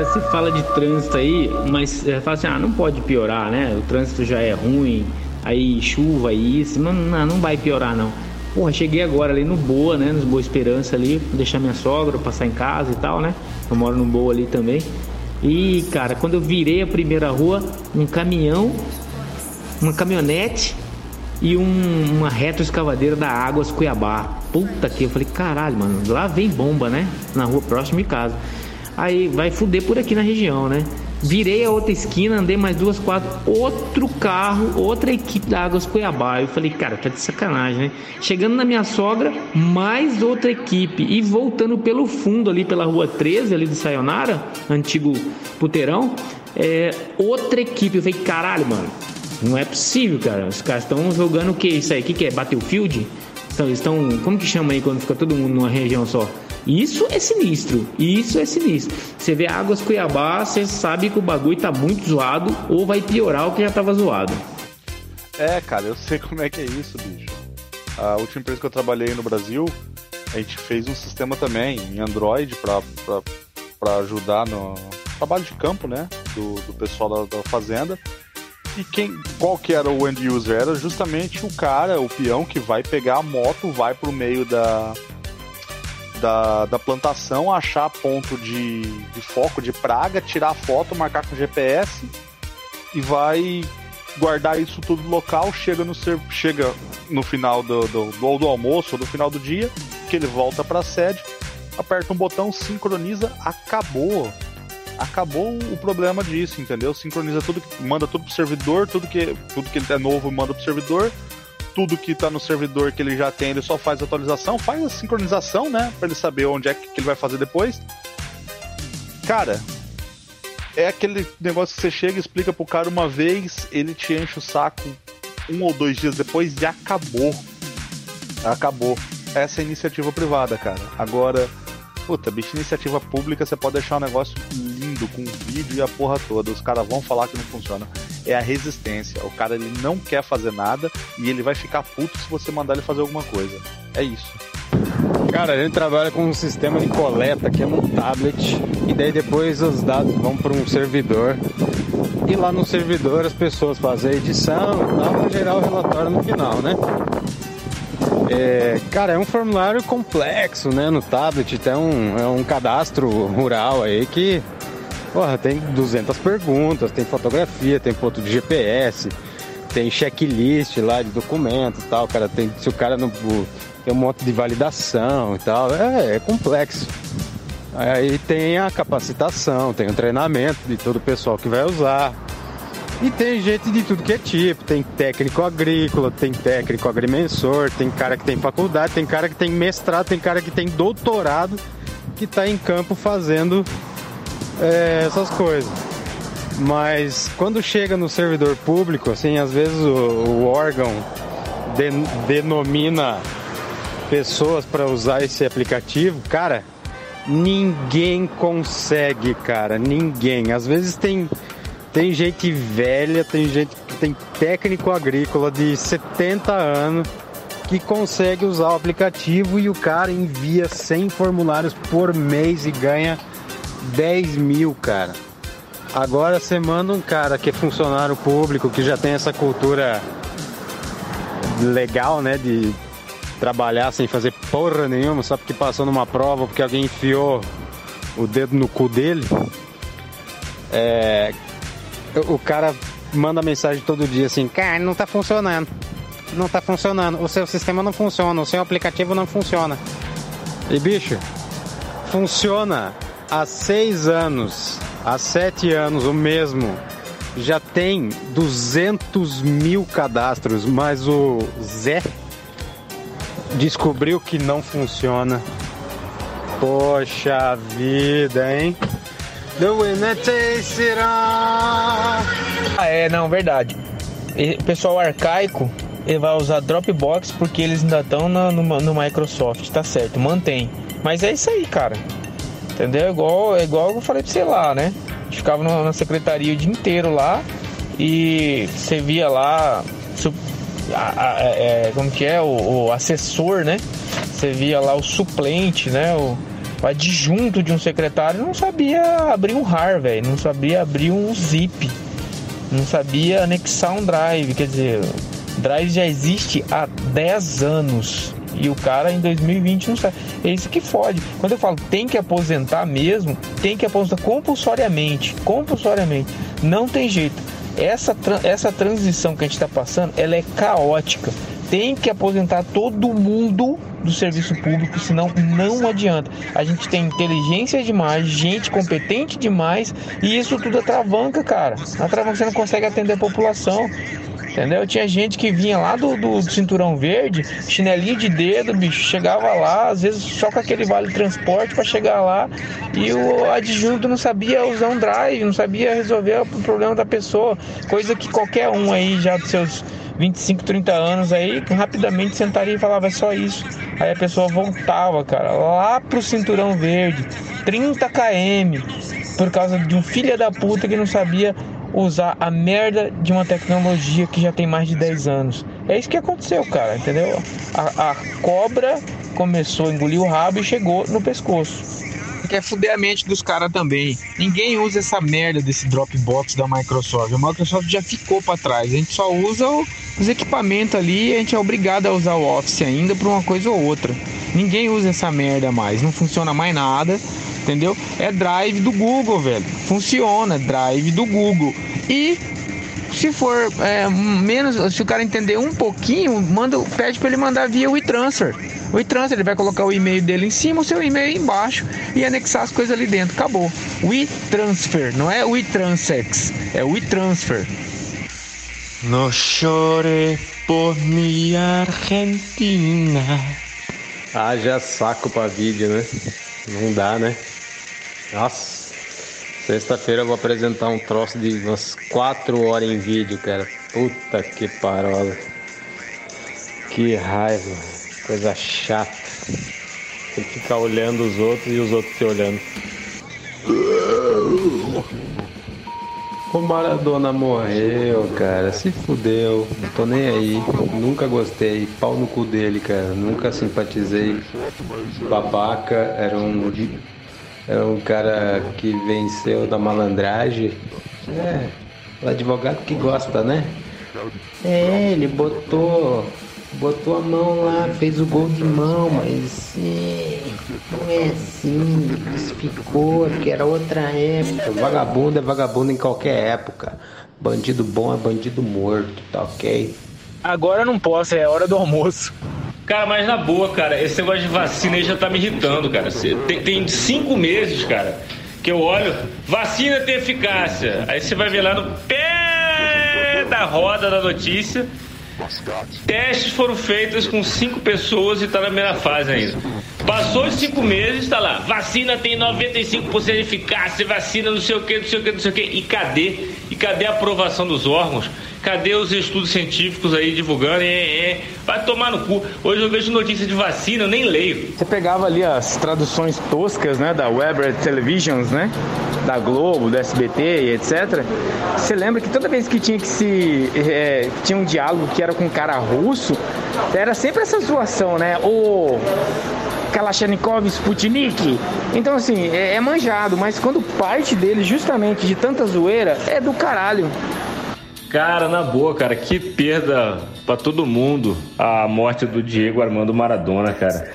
[0.00, 3.76] Cara, se fala de trânsito aí, mas é, fala assim, ah, não pode piorar, né?
[3.78, 5.04] O trânsito já é ruim,
[5.44, 8.10] aí chuva e isso, não, não, não vai piorar não.
[8.54, 10.10] Porra, cheguei agora ali no Boa, né?
[10.10, 13.34] Nos Boa Esperança ali, deixar minha sogra, passar em casa e tal, né?
[13.70, 14.80] Eu moro no Boa ali também.
[15.42, 17.62] E, cara, quando eu virei a primeira rua,
[17.94, 18.72] um caminhão,
[19.82, 20.74] uma caminhonete
[21.42, 24.38] e um, uma retroescavadeira da Águas Cuiabá.
[24.50, 27.06] Puta que eu falei, caralho, mano, lá vem bomba, né?
[27.34, 28.34] Na rua próxima de casa.
[29.00, 30.84] Aí vai fuder por aqui na região, né?
[31.22, 36.42] Virei a outra esquina, andei mais duas quadras, outro carro, outra equipe da Águas Cuiabá.
[36.42, 37.90] Eu falei, cara, tá de sacanagem, né?
[38.20, 41.02] Chegando na minha sogra, mais outra equipe.
[41.02, 45.14] E voltando pelo fundo ali, pela rua 13, ali do Sayonara, antigo
[45.58, 46.14] puteirão,
[46.54, 47.96] é, outra equipe.
[47.96, 48.88] Eu falei, caralho, mano,
[49.42, 50.46] não é possível, cara.
[50.46, 52.02] Os caras estão jogando o que isso aí?
[52.02, 52.30] O que, que é?
[52.30, 53.06] Battlefield?
[53.54, 54.18] Então, eles estão.
[54.22, 56.28] Como que chama aí quando fica todo mundo numa região só?
[56.66, 57.86] Isso é sinistro.
[57.98, 58.96] Isso é sinistro.
[59.18, 63.48] Você vê Águas Cuiabá, você sabe que o bagulho tá muito zoado ou vai piorar
[63.48, 64.32] o que já tava zoado.
[65.38, 67.30] É, cara, eu sei como é que é isso, bicho.
[67.96, 69.66] A última empresa que eu trabalhei no Brasil,
[70.32, 74.74] a gente fez um sistema também em Android para ajudar no
[75.18, 76.08] trabalho de campo, né?
[76.34, 77.98] Do, do pessoal da, da fazenda.
[78.76, 80.60] E quem, qual que era o end user?
[80.60, 84.94] Era justamente o cara, o peão que vai pegar a moto, vai pro meio da,
[86.20, 92.08] da, da plantação, achar ponto de, de foco, de praga, tirar foto, marcar com GPS
[92.94, 93.64] e vai
[94.18, 95.94] guardar isso tudo local, chega no,
[96.30, 96.72] chega
[97.08, 99.70] no final do, do, do, do almoço ou no final do dia,
[100.08, 101.20] que ele volta para a sede,
[101.78, 104.32] aperta um botão, sincroniza, acabou.
[104.98, 106.92] Acabou o problema disso, entendeu?
[106.92, 111.10] Sincroniza tudo, manda tudo pro servidor, tudo que, tudo que é novo manda pro servidor,
[111.74, 114.84] tudo que tá no servidor que ele já tem, ele só faz a atualização, faz
[114.84, 115.92] a sincronização, né?
[115.98, 117.80] Pra ele saber onde é que ele vai fazer depois.
[119.26, 119.60] Cara,
[120.76, 124.38] é aquele negócio que você chega e explica pro cara uma vez, ele te enche
[124.38, 124.88] o saco
[125.48, 127.34] um ou dois dias depois e acabou.
[128.44, 128.96] Acabou.
[129.34, 130.80] Essa é iniciativa privada, cara.
[130.98, 131.48] Agora,
[132.06, 136.18] puta, bicho, iniciativa pública, você pode deixar um negócio lindo, com vídeo e a porra
[136.26, 136.50] toda.
[136.50, 137.86] Os caras vão falar que não funciona
[138.26, 139.24] é a resistência.
[139.24, 142.74] O cara ele não quer fazer nada e ele vai ficar puto se você mandar
[142.74, 143.58] ele fazer alguma coisa.
[143.94, 144.32] É isso.
[145.32, 149.62] Cara, gente trabalha com um sistema de coleta que é no tablet e daí depois
[149.62, 151.36] os dados vão para um servidor
[152.28, 156.10] e lá no servidor as pessoas fazem a edição e tal para gerar o relatório
[156.10, 156.74] no final, né?
[158.28, 160.88] É, cara, é um formulário complexo, né?
[160.90, 164.40] No tablet tem um, é um cadastro rural aí que
[165.12, 169.08] Porra, tem 200 perguntas, tem fotografia, tem ponto de GPS,
[169.74, 172.06] tem checklist lá de documentos tal.
[172.06, 176.20] Cara, tem, se o cara não tem um monte de validação e tal, é, é
[176.20, 176.86] complexo.
[177.74, 182.12] Aí tem a capacitação, tem o treinamento de todo o pessoal que vai usar.
[183.02, 187.90] E tem gente de tudo que é tipo, tem técnico agrícola, tem técnico agrimensor, tem
[187.90, 191.58] cara que tem faculdade, tem cara que tem mestrado, tem cara que tem doutorado
[192.16, 193.64] que está em campo fazendo
[194.60, 195.70] é, essas coisas.
[196.58, 200.92] Mas quando chega no servidor público, assim, às vezes o, o órgão
[201.76, 201.90] de,
[202.26, 203.18] denomina
[204.10, 206.62] pessoas para usar esse aplicativo, cara,
[207.26, 210.52] ninguém consegue, cara, ninguém.
[210.52, 211.28] Às vezes tem
[211.92, 217.08] tem gente velha, tem gente tem técnico agrícola de 70 anos
[217.68, 223.18] que consegue usar o aplicativo e o cara envia 100 formulários por mês e ganha
[223.94, 225.12] 10 mil, cara.
[225.94, 230.00] Agora você manda um cara que é funcionário público, que já tem essa cultura
[231.60, 232.38] legal, né?
[232.38, 232.72] De
[233.40, 237.40] trabalhar sem fazer porra nenhuma, só porque passou numa prova, porque alguém enfiou
[238.16, 239.26] o dedo no cu dele.
[240.72, 241.32] É,
[242.28, 242.74] o cara
[243.12, 245.68] manda mensagem todo dia assim, cara, não tá funcionando.
[246.34, 247.20] Não tá funcionando.
[247.20, 249.76] O seu sistema não funciona, o seu aplicativo não funciona.
[250.70, 251.18] E bicho,
[252.12, 252.94] funciona
[253.30, 256.76] há seis anos, há sete anos, o mesmo.
[257.36, 262.02] Já tem 200 mil cadastros, mas o Zé
[263.54, 265.40] descobriu que não funciona.
[266.58, 268.76] Poxa vida, hein?
[269.60, 270.16] The winner
[270.98, 272.24] all.
[272.76, 273.76] Ah, é, não, verdade.
[274.58, 275.70] O pessoal arcaico
[276.06, 280.68] ele vai usar Dropbox porque eles ainda estão no, no, no Microsoft, tá certo, mantém.
[281.04, 281.96] Mas é isso aí, cara.
[282.80, 283.08] Entendeu?
[283.08, 284.90] É igual, é igual eu falei pra você lá, né?
[285.06, 287.42] A gente ficava na secretaria o dia inteiro lá
[287.98, 289.84] e você via lá.
[290.94, 292.40] A, a, é, como que é?
[292.40, 293.76] O, o, assessor, né?
[294.32, 296.14] Você via lá o suplente, né?
[296.16, 296.38] O,
[296.82, 301.34] o adjunto de um secretário não sabia abrir um RAR, velho, não sabia abrir um
[301.34, 301.90] zip,
[302.72, 305.00] não sabia anexar um drive, quer dizer,
[305.58, 308.34] drive já existe há 10 anos.
[308.54, 310.14] E o cara em 2020 não sabe.
[310.44, 311.20] É isso que fode.
[311.38, 315.34] Quando eu falo tem que aposentar mesmo, tem que aposentar compulsoriamente.
[315.44, 316.32] Compulsoriamente.
[316.62, 317.40] Não tem jeito.
[317.76, 321.32] Essa, essa transição que a gente está passando, ela é caótica.
[321.70, 326.30] Tem que aposentar todo mundo do serviço público, senão não adianta.
[326.54, 331.76] A gente tem inteligência demais, gente competente demais, e isso tudo atravanca, cara.
[331.98, 333.88] Atravanca, você não consegue atender a população.
[334.50, 334.86] Entendeu?
[334.86, 339.88] Tinha gente que vinha lá do, do, cinturão verde, chinelinho de dedo, bicho, chegava lá,
[339.88, 342.48] às vezes só com aquele vale transporte para chegar lá,
[342.92, 347.56] e o adjunto não sabia usar um drive, não sabia resolver o problema da pessoa,
[347.88, 349.84] coisa que qualquer um aí já dos seus
[350.18, 353.64] 25, 30 anos aí, rapidamente sentaria e falava é só isso.
[353.98, 357.24] Aí a pessoa voltava, cara, lá pro cinturão verde,
[357.64, 358.84] 30 km,
[359.38, 361.56] por causa de um filho da puta que não sabia
[361.92, 365.66] usar a merda de uma tecnologia que já tem mais de 10 anos.
[365.88, 367.42] É isso que aconteceu, cara, entendeu?
[367.74, 368.98] A, a cobra
[369.34, 372.00] começou a engolir o rabo e chegou no pescoço.
[372.48, 374.18] Quer fuder a mente dos caras também.
[374.36, 377.32] Ninguém usa essa merda desse Dropbox da Microsoft.
[377.32, 378.92] A Microsoft já ficou para trás.
[378.92, 379.64] A gente só usa
[380.18, 383.42] os equipamentos ali e a gente é obrigado a usar o Office ainda para uma
[383.44, 384.12] coisa ou outra.
[384.54, 386.02] Ninguém usa essa merda mais.
[386.02, 387.18] Não funciona mais nada
[387.60, 387.96] entendeu?
[388.18, 389.64] É drive do Google, velho.
[389.86, 391.74] Funciona, drive do Google.
[392.08, 392.38] E
[393.12, 397.68] se for é, menos, se o cara entender um pouquinho, manda, pede para ele mandar
[397.68, 398.54] via WeTransfer.
[398.92, 402.24] O WeTransfer, ele vai colocar o e-mail dele em cima, o seu e-mail embaixo e
[402.24, 403.34] anexar as coisas ali dentro.
[403.36, 403.70] Acabou.
[404.02, 407.66] WeTransfer, não é WeTransex, é WeTransfer.
[409.04, 413.24] No chore por minha Argentina.
[414.32, 416.06] Haja saco pra vídeo, né?
[416.68, 417.36] Não dá, né?
[418.32, 418.94] Nossa,
[419.66, 423.66] sexta-feira eu vou apresentar um troço de umas 4 horas em vídeo, cara.
[423.92, 425.36] Puta que parola.
[426.90, 427.76] Que raiva,
[428.24, 429.10] coisa chata.
[430.36, 432.60] Tem que ficar olhando os outros e os outros te olhando.
[436.52, 438.72] O Maradona morreu, cara.
[438.72, 439.68] Se fudeu.
[439.80, 440.62] Não tô nem aí.
[440.92, 441.86] Nunca gostei.
[442.00, 443.14] Pau no cu dele, cara.
[443.14, 444.40] Nunca simpatizei.
[445.28, 445.94] Babaca.
[445.94, 446.60] Era um
[447.68, 450.72] é um cara que venceu da malandragem.
[451.28, 451.68] É,
[452.20, 453.64] o advogado que gosta, né?
[454.64, 456.26] É, ele botou
[456.74, 460.38] botou a mão lá, fez o gol de mão, mas é,
[460.92, 462.08] não é assim,
[462.58, 464.70] ficou, que era outra época.
[464.72, 466.98] Vagabundo é vagabundo em qualquer época.
[467.40, 469.94] Bandido bom é bandido morto, tá ok?
[470.42, 472.32] Agora não posso, é hora do almoço.
[472.86, 476.10] Cara, mas na boa, cara, esse negócio de vacina aí já tá me irritando, cara.
[476.46, 478.20] Tem, tem cinco meses, cara,
[478.62, 479.14] que eu olho,
[479.46, 481.04] vacina tem eficácia.
[481.08, 484.86] Aí você vai ver lá no pé da roda da notícia.
[486.06, 489.58] Testes foram feitos com cinco pessoas e tá na primeira fase ainda.
[490.06, 491.58] Passou os cinco meses, tá lá.
[491.60, 495.38] Vacina tem 95% de eficácia, vacina não sei o que, não sei o que, não
[495.40, 495.62] sei o que.
[495.62, 496.50] E cadê?
[496.70, 498.28] E cadê a aprovação dos órgãos?
[498.62, 500.82] Cadê os estudos científicos aí divulgando?
[500.82, 501.44] É, é.
[501.64, 502.44] Vai tomar no cu.
[502.62, 504.72] Hoje eu vejo notícia de vacina, eu nem leio.
[504.76, 508.70] Você pegava ali as traduções toscas, né, da Weber Televisions, né,
[509.26, 511.24] da Globo, do SBT e etc.
[511.76, 515.32] Você lembra que toda vez que tinha que se é, tinha um diálogo que era
[515.32, 516.36] com um cara russo,
[516.94, 518.36] era sempre essa zoação, né?
[518.42, 518.98] O
[519.92, 521.58] Kalashnikov Sputnik.
[521.94, 526.52] Então, assim, é, é manjado, mas quando parte dele, justamente de tanta zoeira, é do
[526.52, 527.10] caralho.
[528.10, 533.72] Cara, na boa, cara, que perda para todo mundo a morte do Diego Armando Maradona,
[533.72, 534.12] cara.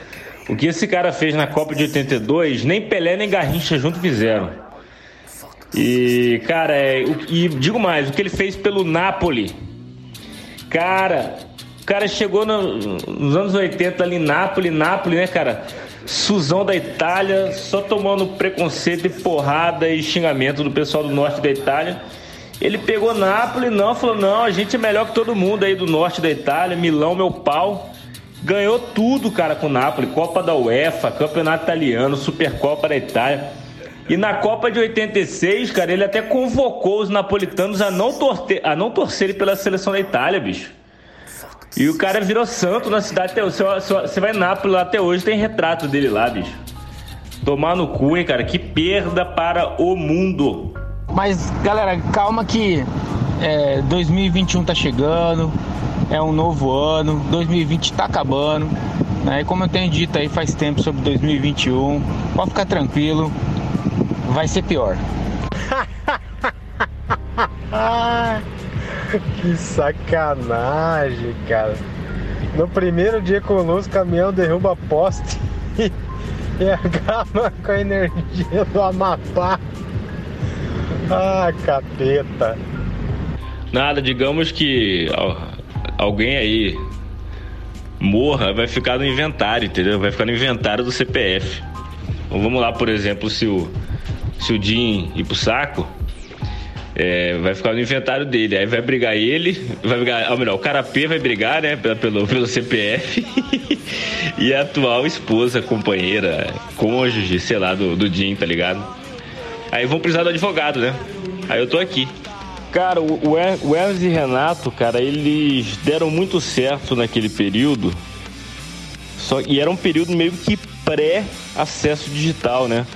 [0.50, 4.50] O que esse cara fez na Copa de 82, nem Pelé nem Garrincha junto fizeram.
[5.74, 9.56] E, cara, é, e digo mais, o que ele fez pelo Napoli.
[10.70, 11.38] Cara,
[11.82, 15.64] o cara chegou no, nos anos 80 ali em Nápoles, Nápoles, né, cara?
[16.06, 21.50] Suzão da Itália, só tomando preconceito e porrada e xingamento do pessoal do norte da
[21.50, 22.02] Itália.
[22.62, 25.86] Ele pegou Nápoles, não, falou: não, a gente é melhor que todo mundo aí do
[25.86, 27.90] norte da Itália, Milão, meu pau.
[28.44, 33.52] Ganhou tudo, cara, com o Napoli: Copa da UEFA, Campeonato Italiano, Supercopa da Itália.
[34.08, 38.76] E na Copa de 86, cara, ele até convocou os napolitanos a não, torter, a
[38.76, 40.72] não torcerem pela seleção da Itália, bicho.
[41.76, 43.58] E o cara virou santo na cidade até hoje.
[43.58, 46.54] Você vai em Nápoles até hoje, tem retrato dele lá, bicho.
[47.44, 48.44] Tomar no cu, hein, cara.
[48.44, 50.74] Que perda para o mundo.
[51.16, 52.86] Mas, galera, calma que
[53.42, 55.50] é, 2021 tá chegando,
[56.12, 58.68] é um novo ano, 2020 tá acabando.
[59.26, 62.04] Aí, como eu tenho dito aí faz tempo sobre 2021,
[62.36, 63.32] pode ficar tranquilo,
[64.28, 64.98] vai ser pior.
[69.42, 71.78] que sacanagem, cara.
[72.58, 75.40] No primeiro dia conosco, o caminhão derruba poste
[75.80, 75.90] e,
[76.62, 79.58] e acaba com a energia do Amapá.
[81.10, 82.58] Ah, capeta.
[83.72, 85.08] Nada, digamos que
[85.98, 86.78] alguém aí
[88.00, 90.00] morra, vai ficar no inventário, entendeu?
[90.00, 91.62] Vai ficar no inventário do CPF.
[92.26, 93.70] Então, vamos lá, por exemplo, se o,
[94.40, 95.88] se o Jim ir pro saco,
[96.96, 98.58] é, vai ficar no inventário dele.
[98.58, 102.26] Aí vai brigar ele, vai brigar, ou melhor, o cara P vai brigar, né, pelo,
[102.26, 103.26] pelo CPF
[104.38, 106.48] e a atual esposa, companheira,
[106.78, 109.05] cônjuge, sei lá, do, do Jim, tá ligado?
[109.76, 110.96] Aí vão precisar do advogado, né?
[111.50, 112.08] Aí eu tô aqui.
[112.72, 113.36] Cara, o
[113.76, 117.94] Elvis e Renato, cara, eles deram muito certo naquele período.
[119.18, 120.56] Só, e era um período meio que
[120.86, 122.88] pré-acesso digital, né?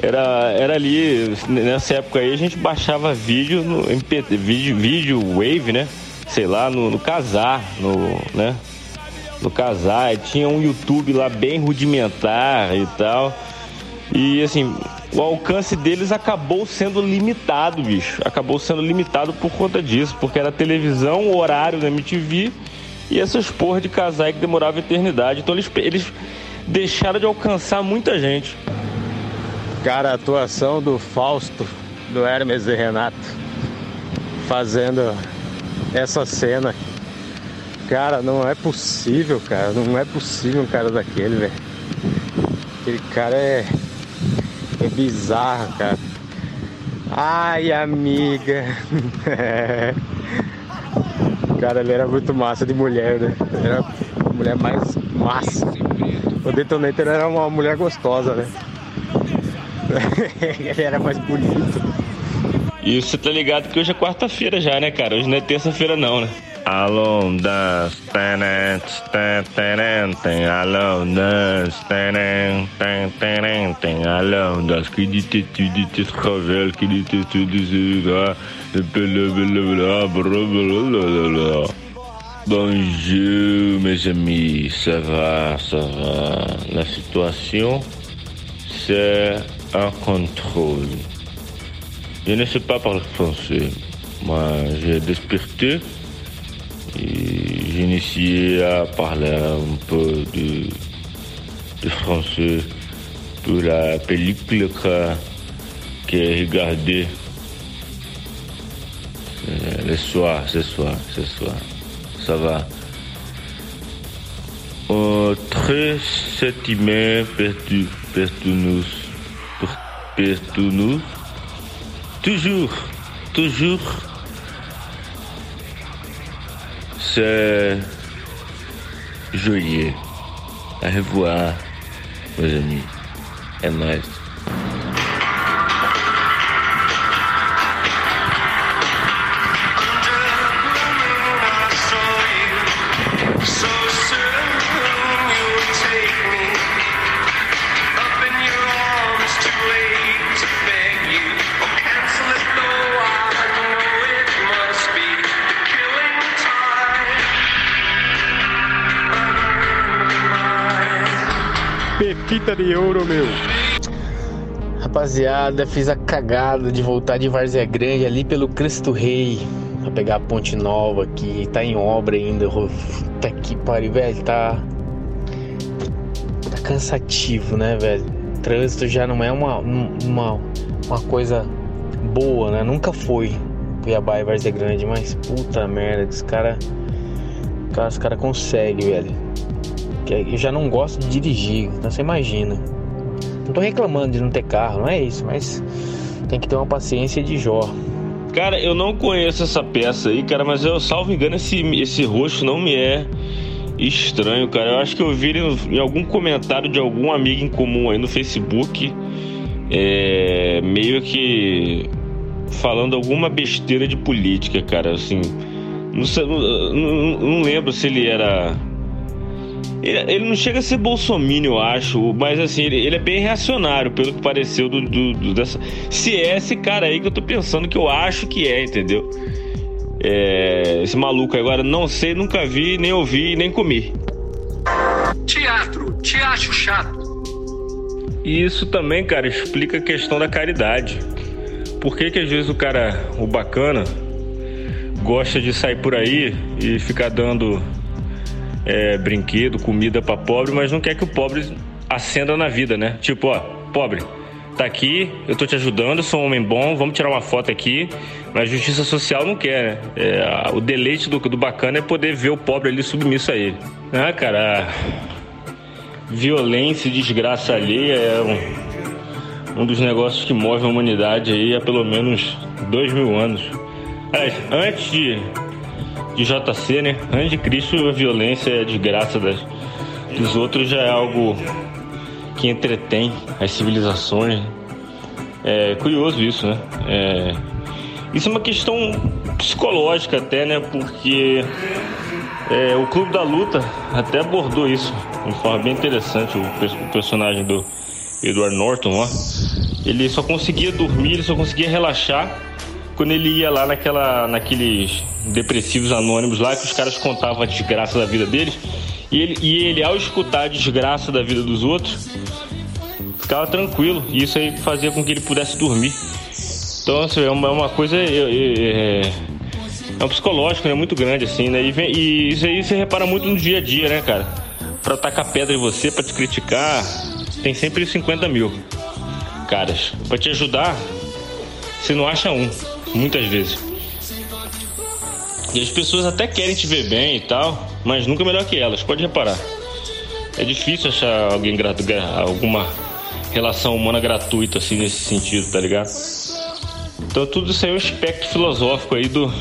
[0.00, 5.72] Era, era ali, nessa época aí, a gente baixava vídeo no MP, vídeo, vídeo Wave,
[5.74, 5.86] né?
[6.26, 8.56] Sei lá, no, no Casar, no, né?
[9.42, 13.36] No Casar, tinha um YouTube lá bem rudimentar e tal.
[14.14, 14.74] E assim,
[15.12, 18.20] o alcance deles acabou sendo limitado, bicho.
[18.24, 22.52] Acabou sendo limitado por conta disso, porque era televisão, horário da MTV
[23.10, 25.40] e essas porra de casais que demorava eternidade.
[25.40, 26.12] Então eles, eles
[26.66, 28.56] deixaram de alcançar muita gente.
[29.84, 31.66] Cara, a atuação do Fausto,
[32.10, 33.16] do Hermes e Renato,
[34.46, 35.14] fazendo
[35.94, 36.74] essa cena.
[37.88, 39.72] Cara, não é possível, cara.
[39.72, 41.52] Não é possível um cara daquele, velho.
[42.82, 43.64] Aquele cara é
[44.98, 45.96] bizarro, cara.
[47.12, 48.64] Ai, amiga.
[51.60, 53.36] cara, ele era muito massa de mulher, né?
[53.64, 55.64] Era a mulher mais massa.
[56.44, 58.48] O Detonator era uma mulher gostosa, né?
[60.42, 61.80] ele era mais bonito.
[62.82, 65.14] E você tá ligado que hoje é quarta-feira já, né, cara?
[65.14, 66.28] Hoje não é terça-feira não, né?
[66.70, 67.96] Alone dance,
[70.44, 71.80] alone dance,
[74.04, 78.04] alone dance, qui dit tu dit tu travel, qui dit tu tu dis
[82.46, 86.46] Bonjour mes amis, ça va, ça va.
[86.70, 87.80] La situation,
[88.68, 89.36] c'est
[89.72, 90.86] un contrôle.
[92.26, 93.70] Je ne sais pas parler français.
[94.22, 94.42] Moi,
[94.82, 95.00] j'ai
[96.96, 100.68] desperté j'ai initié à parler un peu de,
[101.88, 102.58] français
[103.44, 105.10] pour la pellicule que,
[106.06, 107.06] que regardée
[109.48, 111.54] euh, le soir, ce soir, ce soir.
[112.20, 112.66] Ça va.
[114.90, 117.86] Euh, très septimé perdu,
[118.44, 118.82] nous,
[120.58, 121.00] nous,
[122.22, 122.72] toujours,
[123.32, 124.07] toujours
[127.14, 127.78] c'est
[129.34, 129.92] joyeux.
[130.82, 131.54] Au revoir,
[132.38, 132.82] mes amis.
[133.64, 134.04] And nice.
[162.64, 163.24] De ouro, meu.
[164.80, 169.38] Rapaziada, fiz a cagada de voltar de Várzea Grande ali pelo Cristo Rei.
[169.80, 171.48] Pra pegar a ponte nova aqui.
[171.52, 172.48] Tá em obra ainda.
[173.20, 174.22] Tá aqui, pariu, velho.
[174.22, 174.60] Tá.
[176.50, 178.04] Tá cansativo, né, velho?
[178.42, 180.40] Trânsito já não é uma, uma,
[180.86, 181.46] uma coisa
[182.12, 182.62] boa, né?
[182.64, 183.32] Nunca foi
[183.82, 186.58] Cuiabá e Várzea Grande, mas puta merda, os caras.
[187.88, 189.27] Os caras conseguem, velho
[190.14, 192.60] eu já não gosto de dirigir, então você imagina.
[193.46, 195.62] Não tô reclamando de não ter carro, não é isso, mas
[196.28, 197.60] tem que ter uma paciência de Jó.
[198.34, 202.44] Cara, eu não conheço essa peça aí, cara, mas eu, salvo engano, esse, esse rosto
[202.44, 203.06] não me é
[203.78, 204.72] estranho, cara.
[204.72, 207.98] Eu acho que eu vi ele em algum comentário de algum amigo em comum aí
[207.98, 208.92] no Facebook,
[209.70, 211.88] é, meio que
[212.50, 215.20] falando alguma besteira de política, cara, assim.
[215.92, 216.26] Não,
[216.72, 218.54] não, não lembro se ele era
[219.82, 223.20] ele, ele, não chega a ser bolsominion, eu acho, mas assim, ele, ele, é bem
[223.20, 225.58] reacionário, pelo que pareceu do, do, do, dessa.
[225.90, 229.08] Se é esse cara aí que eu tô pensando que eu acho que é, entendeu?
[230.00, 233.92] É, esse maluco agora, não sei, nunca vi, nem ouvi, nem comi.
[235.26, 236.98] Tiago te acho chato.
[238.24, 240.98] E isso também, cara, explica a questão da caridade.
[241.80, 243.84] Por que, que às vezes o cara, o bacana,
[245.02, 247.62] gosta de sair por aí e ficar dando
[248.64, 251.52] é, brinquedo, comida para pobre, mas não quer que o pobre
[251.88, 252.98] acenda na vida, né?
[253.00, 253.38] Tipo, ó,
[253.72, 254.02] pobre,
[254.56, 257.88] tá aqui, eu tô te ajudando, sou um homem bom, vamos tirar uma foto aqui,
[258.34, 259.78] mas justiça social não quer, né?
[259.96, 263.56] É, o deleite do, do bacana é poder ver o pobre ali submisso a ele.
[263.92, 264.68] Ah, cara,
[266.10, 271.60] violência e desgraça alheia é um, um dos negócios que move a humanidade aí há
[271.60, 272.36] pelo menos
[272.70, 273.42] dois mil anos.
[274.50, 275.18] Antes de,
[276.18, 276.96] de JC, né?
[277.12, 279.38] Antes de Cristo, a violência e a desgraça das,
[280.18, 281.36] dos outros já é algo
[282.36, 284.42] que entretém as civilizações.
[285.44, 286.58] É curioso isso, né?
[286.88, 287.32] É,
[288.12, 288.74] isso é uma questão
[289.38, 290.58] psicológica até, né?
[290.58, 291.44] Porque
[292.50, 294.92] é, o Clube da Luta até abordou isso
[295.24, 296.36] de forma bem interessante.
[296.36, 297.64] O, o personagem do
[298.24, 299.06] Edward Norton ó,
[299.86, 302.47] ele só conseguia dormir, ele só conseguia relaxar
[302.98, 307.96] quando ele ia lá naquela, naqueles depressivos anônimos lá que os caras contavam a desgraça
[307.96, 308.58] da vida deles.
[309.08, 312.08] E ele, e ele, ao escutar a desgraça da vida dos outros,
[313.20, 314.04] ficava tranquilo.
[314.08, 315.92] E isso aí fazia com que ele pudesse dormir.
[316.82, 317.96] Então, assim, é uma, é uma coisa.
[317.96, 319.12] É, é,
[320.00, 320.74] é um psicológico, né?
[320.74, 321.62] Muito grande, assim, né?
[321.62, 324.26] E, vem, e, isso aí você repara muito no dia a dia, né, cara?
[324.82, 326.84] Pra tacar pedra em você, pra te criticar,
[327.44, 328.52] tem sempre 50 mil
[329.48, 329.92] caras.
[330.08, 330.76] Pra te ajudar,
[331.80, 332.50] você não acha um
[332.94, 333.58] muitas vezes.
[335.54, 338.82] E as pessoas até querem te ver bem e tal, mas nunca melhor que elas,
[338.82, 339.38] pode reparar.
[340.36, 341.82] É difícil achar alguém grato,
[342.16, 342.66] alguma
[343.32, 345.88] relação humana gratuita assim nesse sentido, tá ligado?
[347.00, 349.32] Então tudo isso aí é um aspecto filosófico aí do,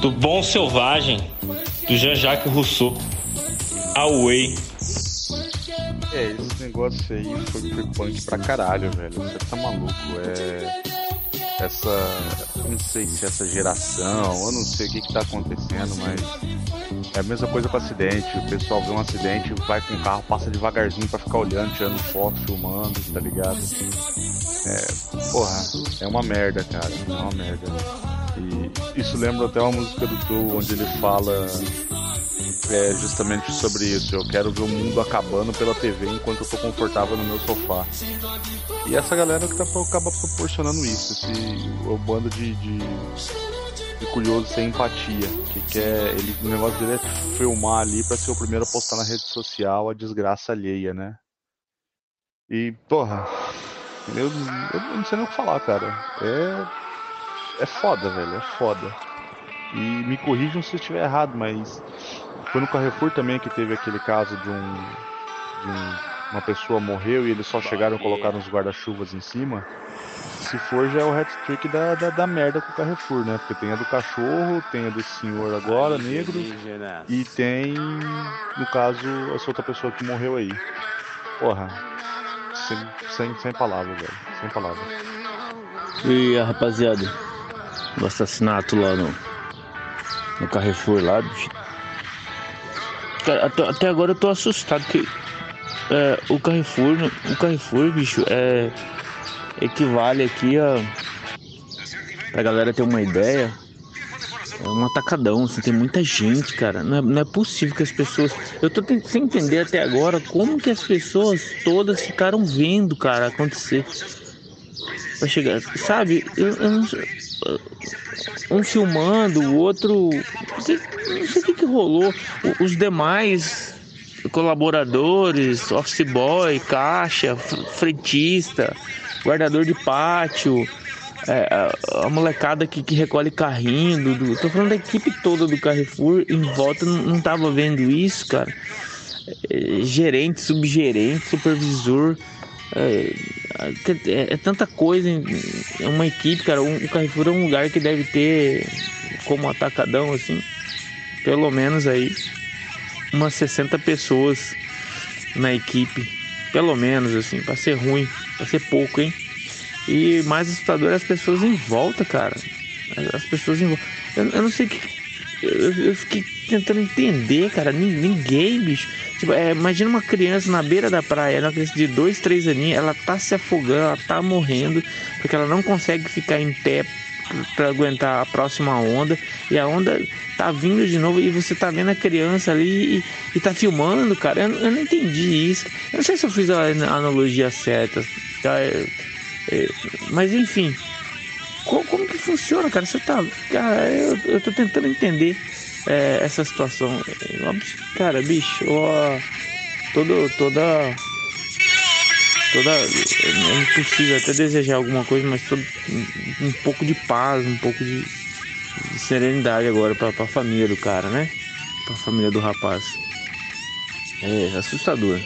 [0.00, 1.20] do bom selvagem
[1.86, 2.96] do Jean-Jacques Rousseau.
[3.94, 4.54] Away.
[6.12, 9.12] É, esse negócio aí foi, foi punk pra caralho, velho.
[9.12, 9.92] Você tá maluco.
[10.24, 10.89] É
[11.60, 12.52] essa.
[12.68, 16.20] Não sei se essa geração, eu não sei o que, que tá acontecendo, mas.
[17.14, 18.26] É a mesma coisa com acidente.
[18.38, 21.98] O pessoal vê um acidente, vai com o carro, passa devagarzinho para ficar olhando, tirando
[21.98, 23.58] foto, filmando, tá ligado?
[24.66, 25.30] É.
[25.32, 25.62] Porra,
[26.00, 26.92] é uma merda, cara.
[27.08, 27.66] É uma merda.
[28.96, 31.46] E isso lembra até uma música do Tu, onde ele fala
[32.74, 34.14] é justamente sobre isso.
[34.14, 37.86] Eu quero ver o mundo acabando pela TV enquanto eu tô confortável no meu sofá.
[38.88, 41.32] E essa galera que tá, acaba proporcionando isso, esse
[41.88, 47.36] o bando de, de, de, curioso sem empatia, que quer ele o negócio dele é
[47.36, 51.16] filmar ali para ser o primeiro a postar na rede social a desgraça alheia, né?
[52.48, 53.26] E porra,
[54.16, 55.86] eu, eu não sei nem o que falar, cara.
[56.22, 56.80] É
[57.60, 58.96] é foda, velho, é foda.
[59.74, 61.82] E me corrijam se eu estiver errado, mas
[62.52, 64.74] foi no Carrefour também que teve aquele caso de um,
[65.62, 69.66] de um uma pessoa morreu e eles só chegaram e colocaram os guarda-chuvas em cima.
[70.40, 73.38] Se for, já é o hat-trick da, da, da, merda com o Carrefour, né?
[73.38, 76.38] Porque tem a do cachorro, tem a do senhor agora, negro,
[77.08, 80.50] e tem, no caso, essa outra pessoa que morreu aí.
[81.38, 81.68] Porra,
[82.54, 82.78] sem,
[83.10, 84.14] sem, sem palavras, velho.
[84.40, 84.84] Sem palavras.
[86.04, 87.12] E a rapaziada,
[88.00, 89.14] o assassinato lá no,
[90.40, 91.59] no Carrefour lá, bicho.
[93.24, 95.06] Cara, até, agora eu tô assustado que
[95.90, 96.96] é, o Carrefour,
[97.30, 98.70] o Carrefour, bicho, é,
[99.60, 100.76] equivale aqui a.
[102.32, 103.52] Pra galera ter uma ideia,
[104.64, 106.82] é um atacadão, assim, tem muita gente, cara.
[106.82, 108.32] Não é, não é possível que as pessoas.
[108.62, 113.84] Eu tô sem entender até agora como que as pessoas todas ficaram vendo, cara, acontecer.
[115.18, 116.24] Pra chegar, sabe?
[116.36, 116.80] Eu, eu
[118.50, 120.10] um filmando, o outro.
[120.10, 122.12] Não sei, o que, que rolou.
[122.60, 123.74] Os demais
[124.32, 128.76] colaboradores, office boy, caixa, frentista,
[129.24, 130.66] guardador de pátio,
[131.26, 135.58] é, a, a, molecada que, que recolhe carrinho, do, tô falando da equipe toda do
[135.58, 138.52] Carrefour, em volta não, não tava vendo isso, cara.
[139.48, 142.16] É, gerente, subgerente, supervisor.
[142.74, 143.14] É,
[144.06, 145.08] é, é tanta coisa,
[145.80, 146.62] é uma equipe, cara.
[146.62, 148.66] O Carrefour é um lugar que deve ter
[149.24, 150.42] como atacadão, assim,
[151.22, 152.10] pelo menos aí
[153.12, 154.54] umas 60 pessoas
[155.36, 156.08] na equipe,
[156.52, 159.12] pelo menos assim, para ser ruim, para ser pouco, hein?
[159.88, 162.36] E mais assustador é as pessoas em volta, cara.
[163.12, 163.82] As pessoas em volta.
[164.16, 164.80] Eu, eu não sei que.
[165.42, 167.72] Eu, fiquei tentando entender, cara.
[167.72, 168.88] Ninguém, bicho.
[169.16, 172.78] Tipo, é, imagina uma criança na beira da praia, uma criança de dois, três aninhos,
[172.78, 174.82] ela tá se afogando, ela tá morrendo,
[175.18, 176.84] porque ela não consegue ficar em pé
[177.54, 179.18] para aguentar a próxima onda
[179.50, 183.04] e a onda tá vindo de novo e você tá vendo a criança ali e,
[183.36, 184.42] e tá filmando, cara.
[184.42, 185.66] Eu, eu, não entendi isso.
[185.92, 188.02] Eu não sei se eu fiz a analogia certa,
[188.42, 188.60] tá?
[188.60, 188.84] É,
[189.50, 189.66] é,
[190.10, 190.74] mas enfim,
[191.64, 192.86] como, como, que funciona, cara?
[192.86, 193.24] Você tá.
[193.50, 195.36] Cara, eu, eu tô tentando entender
[195.86, 197.00] é, essa situação.
[197.96, 199.18] Cara, bicho, ó,
[199.92, 200.94] todo, toda
[202.52, 207.56] toda é impossível até desejar alguma coisa, mas todo, um, um pouco de paz, um
[207.58, 208.02] pouco de,
[208.92, 211.28] de serenidade agora para a família do cara, né?
[211.84, 212.84] Para a família do rapaz.
[214.22, 215.20] É assustador.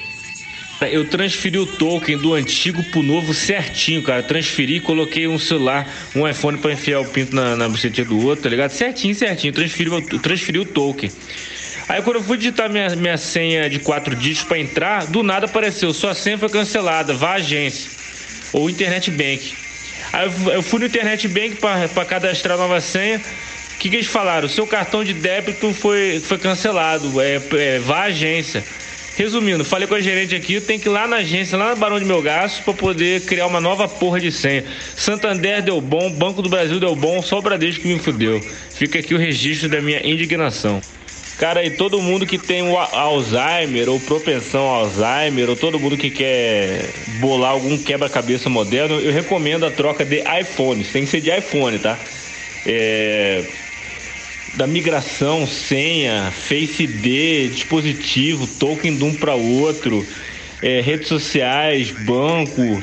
[0.81, 4.23] Eu transferi o token do antigo pro novo certinho, cara.
[4.23, 8.49] Transferi, coloquei um celular, um iPhone para enfiar o pinto na, na do outro, tá
[8.49, 8.71] ligado?
[8.71, 9.53] Certinho, certinho.
[9.53, 11.11] Transferi, transferi o token.
[11.89, 15.47] Aí quando eu fui digitar minha, minha senha de quatro dígitos para entrar, do nada
[15.47, 17.91] apareceu, sua senha foi cancelada, vá à agência.
[18.53, 19.55] Ou Internet Bank.
[20.13, 23.19] Aí eu fui no Internet Bank para cadastrar nova senha.
[23.19, 24.49] O que, que eles falaram?
[24.49, 27.21] Seu cartão de débito foi, foi cancelado.
[27.21, 28.65] É, é, vá à agência.
[29.17, 32.01] Resumindo, falei com a gerente aqui, tem que ir lá na agência, lá na Barão
[32.01, 34.65] de Melgaço, para poder criar uma nova porra de senha.
[34.97, 38.41] Santander deu bom, Banco do Brasil deu bom, só o Bradesco que me fudeu.
[38.75, 40.83] Fica aqui o registro da minha indignação.
[41.39, 45.97] Cara, e todo mundo que tem o Alzheimer ou propensão ao Alzheimer, ou todo mundo
[45.97, 50.91] que quer bolar algum quebra-cabeça moderno, eu recomendo a troca de iPhones.
[50.91, 51.99] Tem que ser de iPhone, tá?
[52.67, 53.45] É...
[54.57, 60.07] Da migração, senha, Face ID, dispositivo, token de um para outro,
[60.63, 62.83] é, redes sociais, banco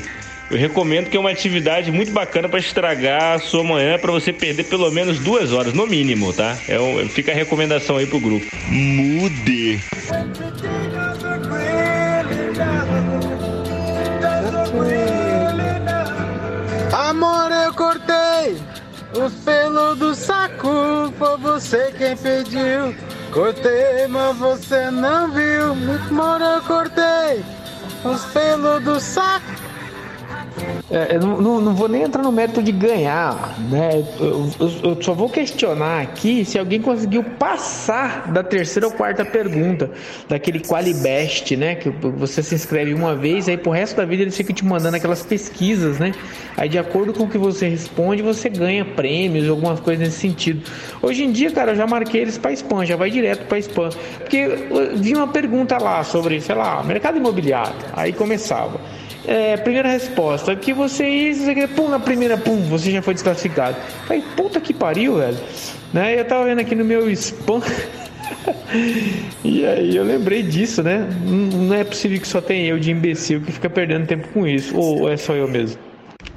[0.52, 4.34] eu recomendo que é uma atividade muito bacana para estragar a sua manhã, para você
[4.34, 6.58] perder pelo menos duas horas, no mínimo, tá?
[6.68, 8.44] É um, fica a recomendação aí pro grupo.
[8.68, 9.80] Mude.
[16.92, 18.71] Amor, eu cortei
[19.14, 22.94] os pelos do saco, foi você quem pediu.
[23.32, 25.72] Cortei, mas você não viu.
[26.10, 27.44] Amor, eu cortei
[28.04, 29.71] os pelos do saco.
[30.90, 34.04] É, eu não, não, vou nem entrar no mérito de ganhar, né?
[34.20, 39.24] Eu, eu, eu, só vou questionar aqui se alguém conseguiu passar da terceira ou quarta
[39.24, 39.90] pergunta,
[40.28, 41.74] daquele Qualibest, né?
[41.74, 44.96] Que você se inscreve uma vez, aí pro resto da vida eles ficam te mandando
[44.96, 46.12] aquelas pesquisas, né?
[46.56, 50.62] Aí de acordo com o que você responde, você ganha prêmios, algumas coisas nesse sentido.
[51.00, 53.88] Hoje em dia, cara, eu já marquei eles para spam, já vai direto para spam.
[54.18, 54.48] Porque
[54.96, 57.74] vi uma pergunta lá sobre, sei lá, mercado imobiliário.
[57.94, 58.80] Aí começava.
[59.26, 63.76] É, primeira resposta, que você ia, pum, na primeira, pum, você já foi desclassificado.
[64.06, 65.38] Falei, puta que pariu, velho.
[65.92, 66.18] Né?
[66.18, 67.60] Eu tava vendo aqui no meu spam.
[69.44, 71.06] e aí eu lembrei disso, né?
[71.24, 74.76] Não é possível que só tenha eu de imbecil que fica perdendo tempo com isso.
[74.76, 75.78] Ou é só eu mesmo?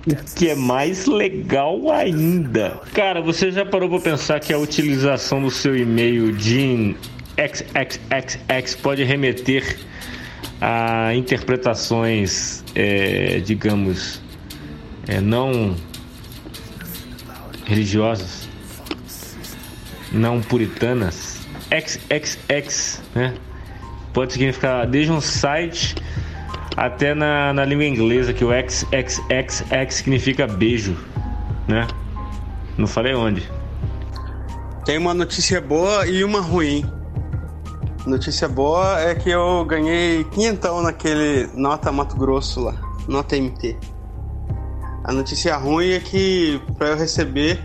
[0.07, 2.79] O que é mais legal ainda.
[2.93, 6.95] Cara, você já parou pra pensar que a utilização do seu e-mail de
[7.35, 9.77] XXXX pode remeter
[10.59, 14.21] a interpretações, é, digamos,
[15.07, 15.75] é, não
[17.65, 18.47] religiosas,
[20.11, 21.39] não puritanas,
[21.71, 23.33] XXX, né?
[24.13, 25.95] Pode significar desde um site
[26.77, 30.97] até na, na língua inglesa que o XXXX significa beijo,
[31.67, 31.87] né?
[32.77, 33.49] Não falei onde.
[34.85, 36.85] Tem uma notícia boa e uma ruim.
[38.05, 42.75] Notícia boa é que eu ganhei quinhentão naquele Nota Mato Grosso lá,
[43.07, 43.75] Nota MT.
[45.03, 47.59] A notícia ruim é que para eu receber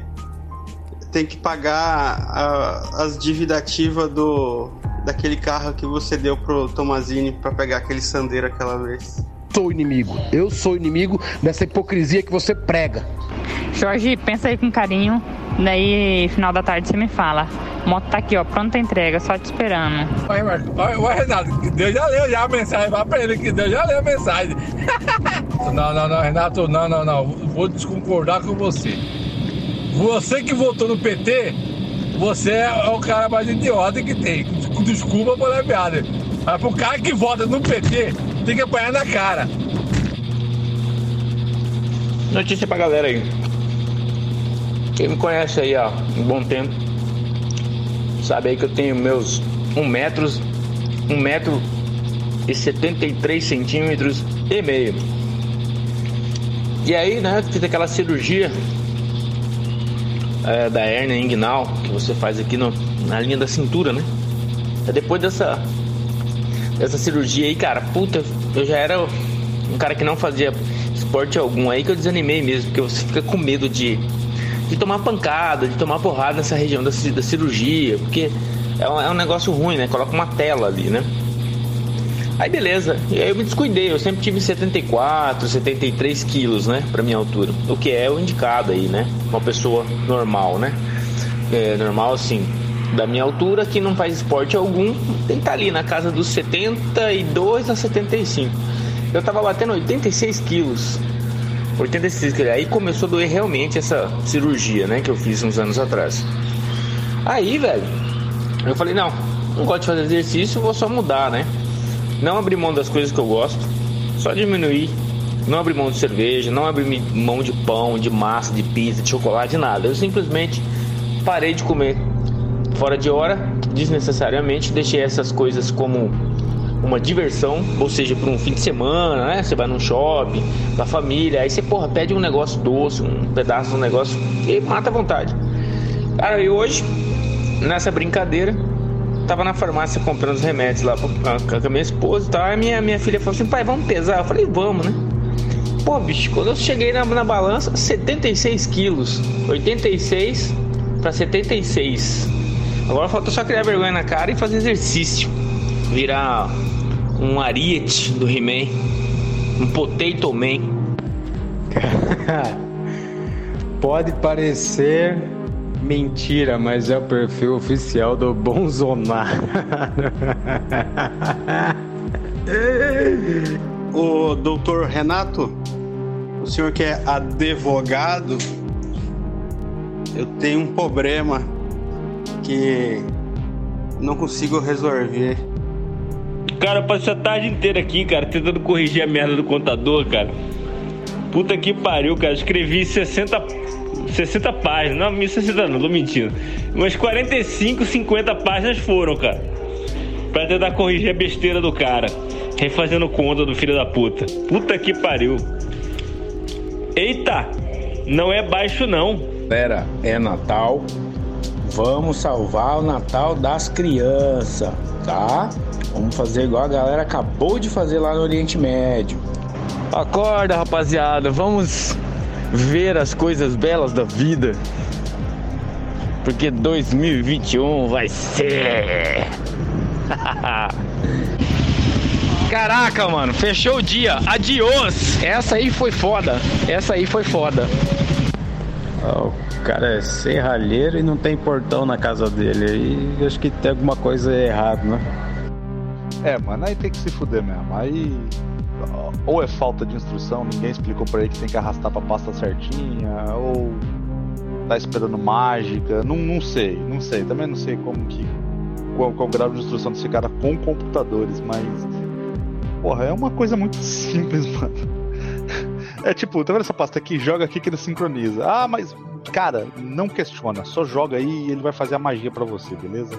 [1.12, 4.70] tem que pagar a, as dívidas ativas do
[5.04, 9.24] daquele carro que você deu pro Tomazini para pegar aquele sandeiro aquela vez.
[9.52, 10.16] Sou inimigo.
[10.32, 13.06] Eu sou inimigo dessa hipocrisia que você prega.
[13.74, 15.22] Jorge, pensa aí com carinho.
[15.58, 17.48] Daí, final da tarde, você me fala.
[17.84, 20.06] A moto tá aqui, ó, pronta entrega, só te esperando.
[20.26, 20.58] Vai, vai,
[20.96, 22.90] vai, Renato, que Deus já leu já a mensagem.
[22.90, 24.56] Vai pra ele que Deus já leu a mensagem.
[25.72, 27.26] não, não, não, Renato, não, não, não.
[27.26, 28.98] Vou desconcordar com você.
[29.94, 31.54] Você que votou no PT,
[32.18, 34.44] você é o cara mais idiota que tem.
[34.84, 36.04] Desculpa por piada.
[36.44, 38.14] Mas pro cara que vota no PT,
[38.44, 39.48] tem que apanhar na cara.
[42.32, 43.22] Notícia pra galera aí.
[44.96, 46.74] Quem me conhece aí há um bom tempo,
[48.22, 49.40] sabe aí que eu tenho meus
[49.76, 50.40] 1 metros,
[51.08, 51.60] 1 metro
[52.48, 54.94] e 73 centímetros e meio.
[56.86, 58.50] E aí, né, fiz aquela cirurgia
[60.46, 62.72] é, da hernia inguinal que você faz aqui no,
[63.06, 64.02] na linha da cintura, né?
[64.92, 65.62] Depois dessa
[66.80, 70.52] essa cirurgia aí, cara, puta, eu já era um cara que não fazia
[70.94, 73.98] esporte algum aí que eu desanimei mesmo, porque você fica com medo de,
[74.70, 78.30] de tomar pancada, de tomar porrada nessa região da, da cirurgia, porque
[78.78, 79.88] é um, é um negócio ruim, né?
[79.88, 81.04] Coloca uma tela ali, né?
[82.38, 87.02] Aí beleza, e aí eu me descuidei, eu sempre tive 74, 73 quilos, né, pra
[87.02, 90.72] minha altura, o que é o indicado aí, né, uma pessoa normal, né,
[91.52, 92.42] é, normal assim,
[92.96, 94.94] da minha altura, que não faz esporte algum,
[95.26, 98.50] tem que estar tá ali na casa dos 72 a 75.
[99.12, 100.98] Eu tava batendo 86 quilos,
[101.80, 105.78] 86 quilos, aí começou a doer realmente essa cirurgia, né, que eu fiz uns anos
[105.78, 106.24] atrás.
[107.24, 107.82] Aí, velho,
[108.66, 109.12] eu falei, não,
[109.56, 111.46] não gosto de fazer exercício, vou só mudar, né,
[112.22, 113.60] não abrir mão das coisas que eu gosto,
[114.18, 114.90] só diminuir.
[115.48, 119.08] Não abrir mão de cerveja, não abrir mão de pão, de massa, de pizza, de
[119.08, 119.88] chocolate, de nada.
[119.88, 120.62] Eu simplesmente
[121.24, 121.96] parei de comer
[122.74, 123.36] fora de hora,
[123.74, 124.70] desnecessariamente.
[124.70, 126.10] Deixei essas coisas como
[126.82, 129.42] uma diversão, ou seja, para um fim de semana, né?
[129.42, 130.42] Você vai num shopping,
[130.74, 134.18] com a família, aí você, porra, pede um negócio doce, um pedaço de um negócio
[134.46, 135.34] e mata a vontade.
[136.18, 136.84] Cara, e hoje,
[137.60, 138.56] nessa brincadeira,
[139.26, 141.06] tava na farmácia comprando os remédios lá com
[141.66, 142.42] a minha esposa e tal.
[142.42, 144.18] Aí minha, minha filha falou assim: pai, vamos pesar?
[144.18, 144.94] Eu falei: vamos, né?
[145.84, 149.20] Pô, bicho, quando eu cheguei na, na balança, 76 quilos.
[149.48, 150.54] 86
[151.00, 152.28] para 76.
[152.88, 155.28] Agora falta só criar vergonha na cara e fazer exercício.
[155.92, 156.50] Virar
[157.20, 158.68] um ariete do He-Man.
[159.60, 160.60] Um potato man.
[163.80, 165.16] Pode parecer
[165.82, 169.40] Mentira, mas é o perfil oficial do Bonzonaro.
[173.94, 175.50] o doutor Renato,
[176.42, 178.36] o senhor que é advogado,
[180.14, 181.42] eu tenho um problema
[182.42, 183.02] que
[183.98, 185.38] não consigo resolver.
[186.60, 190.28] Cara, eu passei a tarde inteira aqui, cara, tentando corrigir a merda do contador, cara.
[191.32, 192.34] Puta que pariu, cara.
[192.34, 193.70] Escrevi 60
[194.08, 196.32] 60 páginas, não, 1060 não, tô mentindo.
[196.74, 199.42] Umas 45, 50 páginas foram, cara.
[200.32, 202.08] Pra tentar corrigir a besteira do cara.
[202.58, 204.26] Refazendo conta do filho da puta.
[204.46, 205.36] Puta que pariu.
[206.94, 207.48] Eita!
[208.06, 209.18] Não é baixo não.
[209.48, 210.84] Pera, é Natal.
[211.72, 214.72] Vamos salvar o Natal das crianças,
[215.04, 215.48] tá?
[215.92, 219.18] Vamos fazer igual a galera acabou de fazer lá no Oriente Médio.
[219.92, 221.30] Acorda, rapaziada.
[221.30, 221.96] Vamos
[222.52, 224.52] ver as coisas belas da vida.
[226.24, 229.26] Porque 2021 vai ser.
[232.50, 234.18] Caraca, mano, fechou o dia.
[234.26, 235.22] Adiós.
[235.22, 236.40] Essa aí foi foda.
[236.68, 237.68] Essa aí foi foda.
[239.02, 242.64] Oh, o cara é serralheiro e não tem portão na casa dele.
[242.70, 245.00] Aí acho que tem alguma coisa errada, né?
[246.22, 247.74] É, mano, aí tem que se fuder mesmo.
[247.74, 248.18] Aí
[249.26, 252.32] ou é falta de instrução, ninguém explicou para ele que tem que arrastar pra pasta
[252.32, 253.72] certinha, ou
[254.68, 258.24] tá esperando mágica, não, não sei, não sei, também não sei como que
[258.96, 261.64] qual, qual o grau de instrução desse cara com computadores, mas
[262.82, 264.99] porra, é uma coisa muito simples, mano.
[266.04, 267.18] É tipo, tá vendo essa pasta aqui?
[267.18, 268.44] Joga aqui que ele sincroniza.
[268.44, 268.94] Ah, mas
[269.32, 273.18] cara, não questiona, só joga aí e ele vai fazer a magia para você, beleza?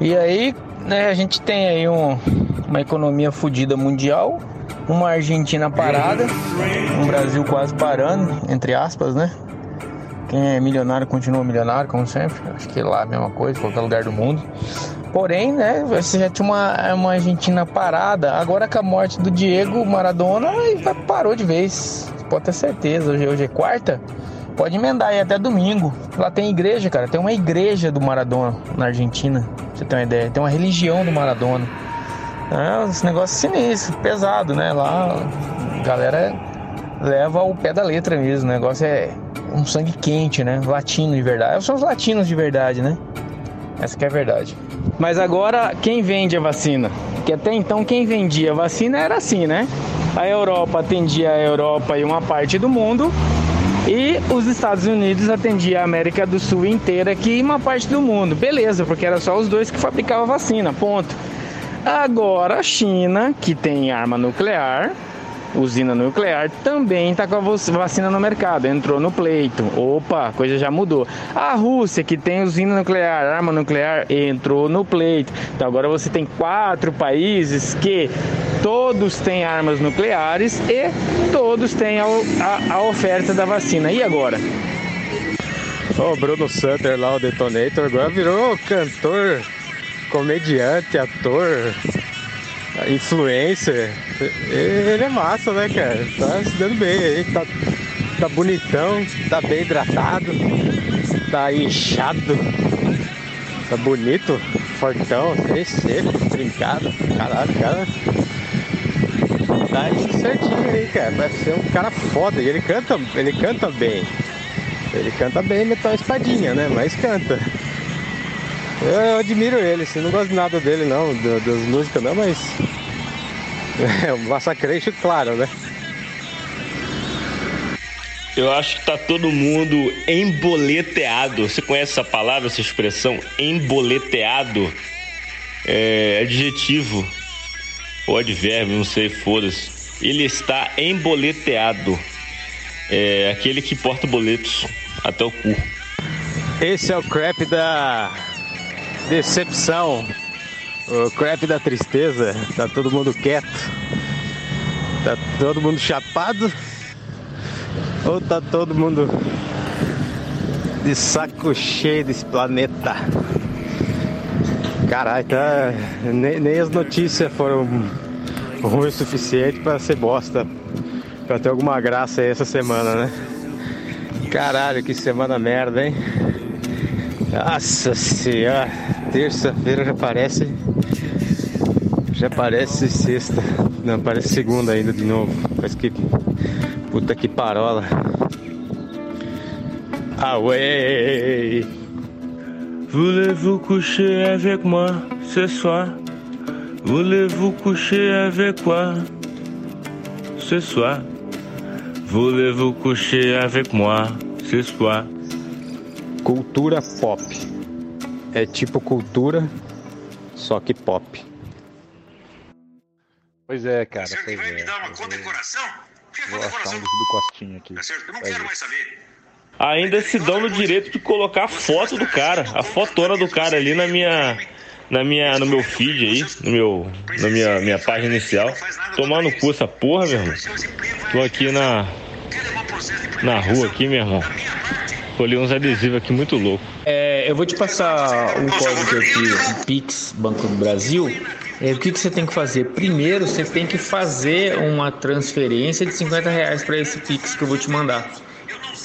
[0.00, 0.54] E aí,
[0.86, 2.18] né, a gente tem aí um,
[2.66, 4.38] uma economia fodida mundial,
[4.88, 6.24] uma Argentina parada,
[7.02, 9.34] um Brasil quase parando, entre aspas, né?
[10.28, 12.36] Quem é milionário continua milionário, como sempre.
[12.54, 14.42] Acho que lá é a mesma coisa, qualquer lugar do mundo.
[15.12, 18.34] Porém, né, você já tinha uma, uma Argentina parada.
[18.34, 20.52] Agora com a morte do Diego Maradona,
[21.06, 22.12] parou de vez.
[22.28, 23.12] Pode ter certeza.
[23.12, 24.00] Hoje, hoje é quarta.
[24.56, 25.94] Pode emendar aí até domingo.
[26.16, 27.08] Lá tem igreja, cara.
[27.08, 29.48] Tem uma igreja do Maradona na Argentina.
[29.56, 30.30] Pra você ter uma ideia.
[30.30, 31.64] Tem uma religião do Maradona.
[32.50, 34.72] É, esse negócio sinistro, pesado, né?
[34.72, 35.16] Lá
[35.74, 36.34] a galera
[37.00, 38.50] leva o pé da letra mesmo.
[38.50, 39.10] O negócio é
[39.54, 40.60] um sangue quente, né?
[40.64, 41.62] Latino de verdade.
[41.64, 42.98] São os latinos de verdade, né?
[43.80, 44.56] Essa que é a verdade.
[44.98, 46.90] Mas agora, quem vende a vacina?
[47.24, 49.68] Que até então quem vendia a vacina era assim, né?
[50.16, 53.12] A Europa atendia a Europa e uma parte do mundo
[53.86, 58.02] e os Estados Unidos atendia a América do Sul inteira aqui e uma parte do
[58.02, 58.34] mundo.
[58.34, 61.14] Beleza, porque era só os dois que fabricavam vacina, ponto.
[61.84, 64.92] Agora a China, que tem arma nuclear,
[65.54, 69.64] usina nuclear, também está com a vacina no mercado, entrou no pleito.
[69.76, 71.06] Opa, coisa já mudou.
[71.34, 75.32] A Rússia, que tem usina nuclear, arma nuclear, entrou no pleito.
[75.54, 78.10] Então agora você tem quatro países que
[78.62, 80.90] todos têm armas nucleares e
[81.32, 83.90] todos têm a, a, a oferta da vacina.
[83.90, 84.38] E agora?
[85.98, 89.42] O oh, Bruno Sutter lá, o Detonator, agora virou cantor,
[90.10, 91.74] comediante, ator,
[92.88, 93.90] influencer.
[94.20, 96.06] Ele é massa, né, cara?
[96.18, 97.44] Tá se dando bem aí, tá
[98.18, 100.32] tá bonitão, tá bem hidratado,
[101.30, 102.36] tá inchado,
[103.70, 104.40] tá bonito,
[104.78, 107.86] fortão, seco, trincado, caralho, cara.
[109.70, 111.10] Tá aí certinho aí, cara.
[111.12, 112.40] Vai ser um cara foda.
[112.40, 114.04] E ele canta, ele canta bem.
[114.94, 116.68] Ele canta bem metal espadinha, né?
[116.72, 117.38] Mas canta.
[118.80, 122.38] Eu admiro ele, assim, não gosto nada dele não, das músicas não, mas.
[124.06, 125.48] É um massacration, claro, né?
[128.36, 131.48] Eu acho que tá todo mundo emboleteado.
[131.48, 133.18] Você conhece essa palavra, essa expressão?
[133.38, 134.72] Emboleteado?
[135.66, 137.06] É adjetivo
[138.06, 139.70] ou advérbio, não sei, foda-se.
[140.00, 141.98] Ele está emboleteado.
[142.90, 144.66] É aquele que porta boletos
[145.04, 145.54] até o cu.
[146.60, 148.12] Esse é o crap da
[149.08, 150.06] decepção.
[150.90, 152.34] O crap da tristeza.
[152.56, 153.46] Tá todo mundo quieto.
[155.04, 156.50] Tá todo mundo chapado.
[158.04, 159.08] Ou tá todo mundo
[160.84, 162.96] de saco cheio desse planeta?
[164.88, 165.74] Caralho, tá...
[166.04, 167.68] nem, nem as notícias foram
[168.62, 170.46] ruins o suficiente para ser bosta.
[171.26, 173.12] Pra ter alguma graça aí essa semana, né?
[174.30, 175.94] Caralho, que semana merda, hein?
[177.30, 178.70] Nossa senhora,
[179.12, 180.48] terça-feira já parece.
[182.12, 183.42] Já parece sexta.
[183.84, 185.32] Não, parece segunda ainda de novo.
[185.56, 185.92] Parece que
[186.90, 187.84] Puta que parola.
[190.18, 191.66] Away.
[192.88, 195.88] Voulez-vous coucher avec moi ce soir?
[196.84, 198.94] Voulez-vous coucher avec moi
[200.38, 201.02] ce soir?
[202.06, 204.08] Voulez-vous coucher avec moi
[204.42, 205.04] ce soir?
[206.24, 207.20] Cultura pop.
[208.38, 209.50] É tipo cultura,
[210.36, 211.26] só que pop.
[213.48, 214.06] Pois é, cara.
[214.06, 214.54] Você Pois vai é.
[214.54, 215.62] me dar uma condecoração?
[216.14, 217.74] Que Vou achar um do Costinha aqui.
[217.74, 218.02] Tá certo?
[218.06, 218.46] Eu não Vai quero ver.
[218.46, 218.98] mais saber.
[219.58, 223.56] Ainda se dão no direito de colocar a foto do cara, a fotona do cara
[223.56, 224.38] ali na minha
[224.88, 228.54] na minha no meu feed aí, no meu na minha minha página inicial.
[228.94, 230.36] Tomar no cu essa porra, meu irmão.
[231.10, 231.88] Tô aqui na
[233.22, 234.22] na rua aqui, meu irmão.
[235.16, 236.62] Colhi uns adesivos aqui muito louco.
[236.86, 241.10] É, eu vou te passar um código aqui, Pix Banco do Brasil.
[241.60, 242.66] É, o que, que você tem que fazer?
[242.66, 247.48] Primeiro, você tem que fazer uma transferência de 50 reais para esse Pix que eu
[247.48, 248.08] vou te mandar.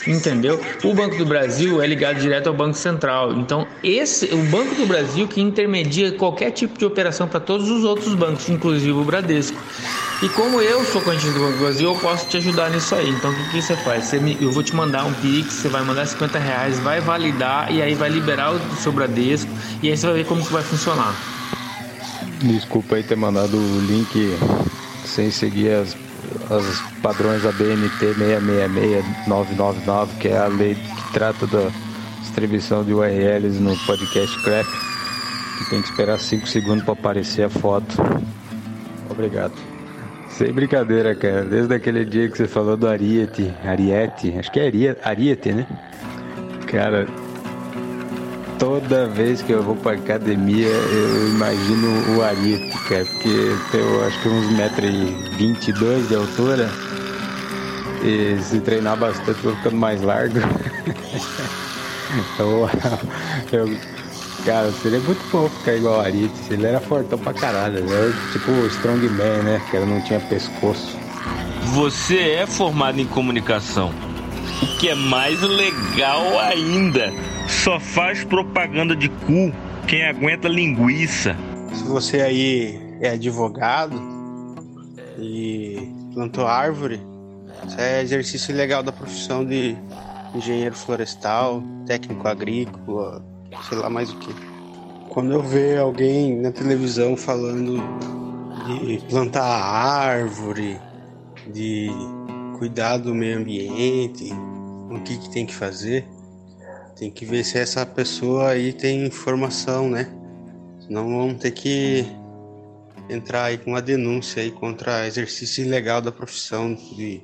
[0.05, 0.59] Entendeu?
[0.83, 3.33] O Banco do Brasil é ligado direto ao Banco Central.
[3.33, 7.83] Então, esse, o Banco do Brasil que intermedia qualquer tipo de operação para todos os
[7.85, 9.57] outros bancos, inclusive o Bradesco.
[10.21, 13.09] E como eu sou cliente do Banco do Brasil, eu posso te ajudar nisso aí.
[13.09, 14.05] Então, o que, que você faz?
[14.05, 17.71] Você me- eu vou te mandar um Pix, você vai mandar 50 reais, vai validar
[17.73, 19.49] e aí vai liberar o seu Bradesco.
[19.81, 21.15] E aí você vai ver como que vai funcionar.
[22.41, 24.37] Desculpa aí ter mandado o link
[25.05, 25.95] sem seguir as,
[26.49, 31.69] as padrões da BNT 666999, que é a lei que trata da
[32.21, 34.67] distribuição de URLs no podcast Crap,
[35.57, 37.95] que tem que esperar 5 segundos para aparecer a foto.
[39.09, 39.53] Obrigado.
[40.29, 41.45] Sem brincadeira, cara.
[41.45, 45.67] Desde aquele dia que você falou do Ariete, Ariete, acho que é Ariete né?
[46.67, 47.07] Cara,
[48.57, 54.21] toda vez que eu vou pra academia, eu imagino o Ariete, cara, porque eu acho
[54.21, 56.69] que uns 1,22m de altura.
[58.03, 60.35] E se treinar bastante, vou ficando mais largo.
[62.33, 62.69] então,
[63.51, 63.77] eu,
[64.45, 66.33] cara, seria muito bom ficar igual o Ariete.
[66.49, 67.77] Ele era fortão pra caralho.
[67.77, 69.61] Ele era tipo o Strongman, né?
[69.69, 70.97] Que ele não tinha pescoço.
[71.73, 73.93] Você é formado em comunicação.
[74.61, 77.11] O que é mais legal ainda,
[77.47, 79.51] só faz propaganda de cu
[79.87, 81.35] quem aguenta linguiça.
[81.73, 83.95] Se você aí é advogado
[85.17, 87.01] e plantou árvore,
[87.67, 89.75] isso é exercício legal da profissão de
[90.35, 93.23] engenheiro florestal, técnico agrícola,
[93.67, 94.33] sei lá mais o que.
[95.09, 97.77] Quando eu ver alguém na televisão falando
[98.65, 100.79] de plantar árvore,
[101.47, 101.89] de
[102.57, 104.31] cuidar do meio ambiente,
[104.89, 106.05] o que, que tem que fazer,
[106.95, 110.11] tem que ver se essa pessoa aí tem informação, né?
[110.79, 112.05] Senão vão ter que
[113.09, 117.21] entrar aí com uma denúncia aí contra exercício ilegal da profissão de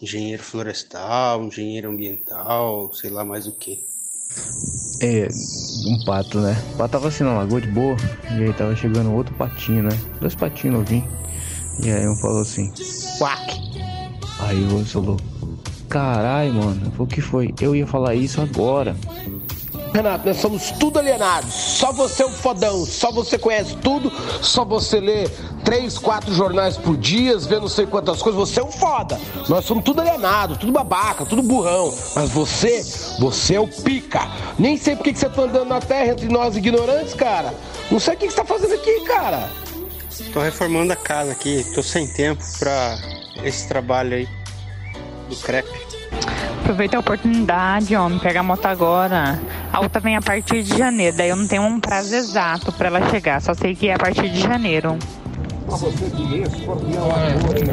[0.00, 3.84] engenheiro florestal, engenheiro ambiental, sei lá mais o que.
[5.00, 5.28] É,
[5.86, 6.56] um pato, né?
[6.74, 7.96] O pato tava assim na lagoa de boa,
[8.36, 9.98] e aí tava chegando outro patinho, né?
[10.20, 11.08] Dois patinhos novinhos.
[11.84, 12.72] E aí um falou assim,
[13.18, 13.60] quack!
[14.40, 15.16] Aí o outro falou,
[15.88, 17.54] carai, mano, o que foi?
[17.60, 18.94] Eu ia falar isso agora.
[19.92, 21.52] Renato, nós somos tudo alienados.
[21.52, 24.12] Só você é o fodão, só você conhece tudo,
[24.42, 25.26] só você lê
[25.64, 28.38] três, quatro jornais por dia, vê não sei quantas coisas.
[28.38, 29.18] Você é um foda.
[29.48, 31.92] Nós somos tudo alienado, tudo babaca, tudo burrão.
[32.14, 32.82] Mas você,
[33.18, 34.28] você é o pica.
[34.58, 37.54] Nem sei por que que você tá andando na terra entre nós ignorantes, cara.
[37.90, 39.48] Não sei o que que você tá fazendo aqui, cara.
[40.32, 42.98] Tô reformando a casa aqui, tô sem tempo pra
[43.42, 44.37] esse trabalho aí
[45.28, 45.70] do crepe.
[46.60, 49.40] Aproveita a oportunidade, homem, pega a moto agora.
[49.72, 52.88] A outra vem a partir de janeiro, daí eu não tenho um prazo exato pra
[52.88, 54.98] ela chegar, só sei que é a partir de janeiro.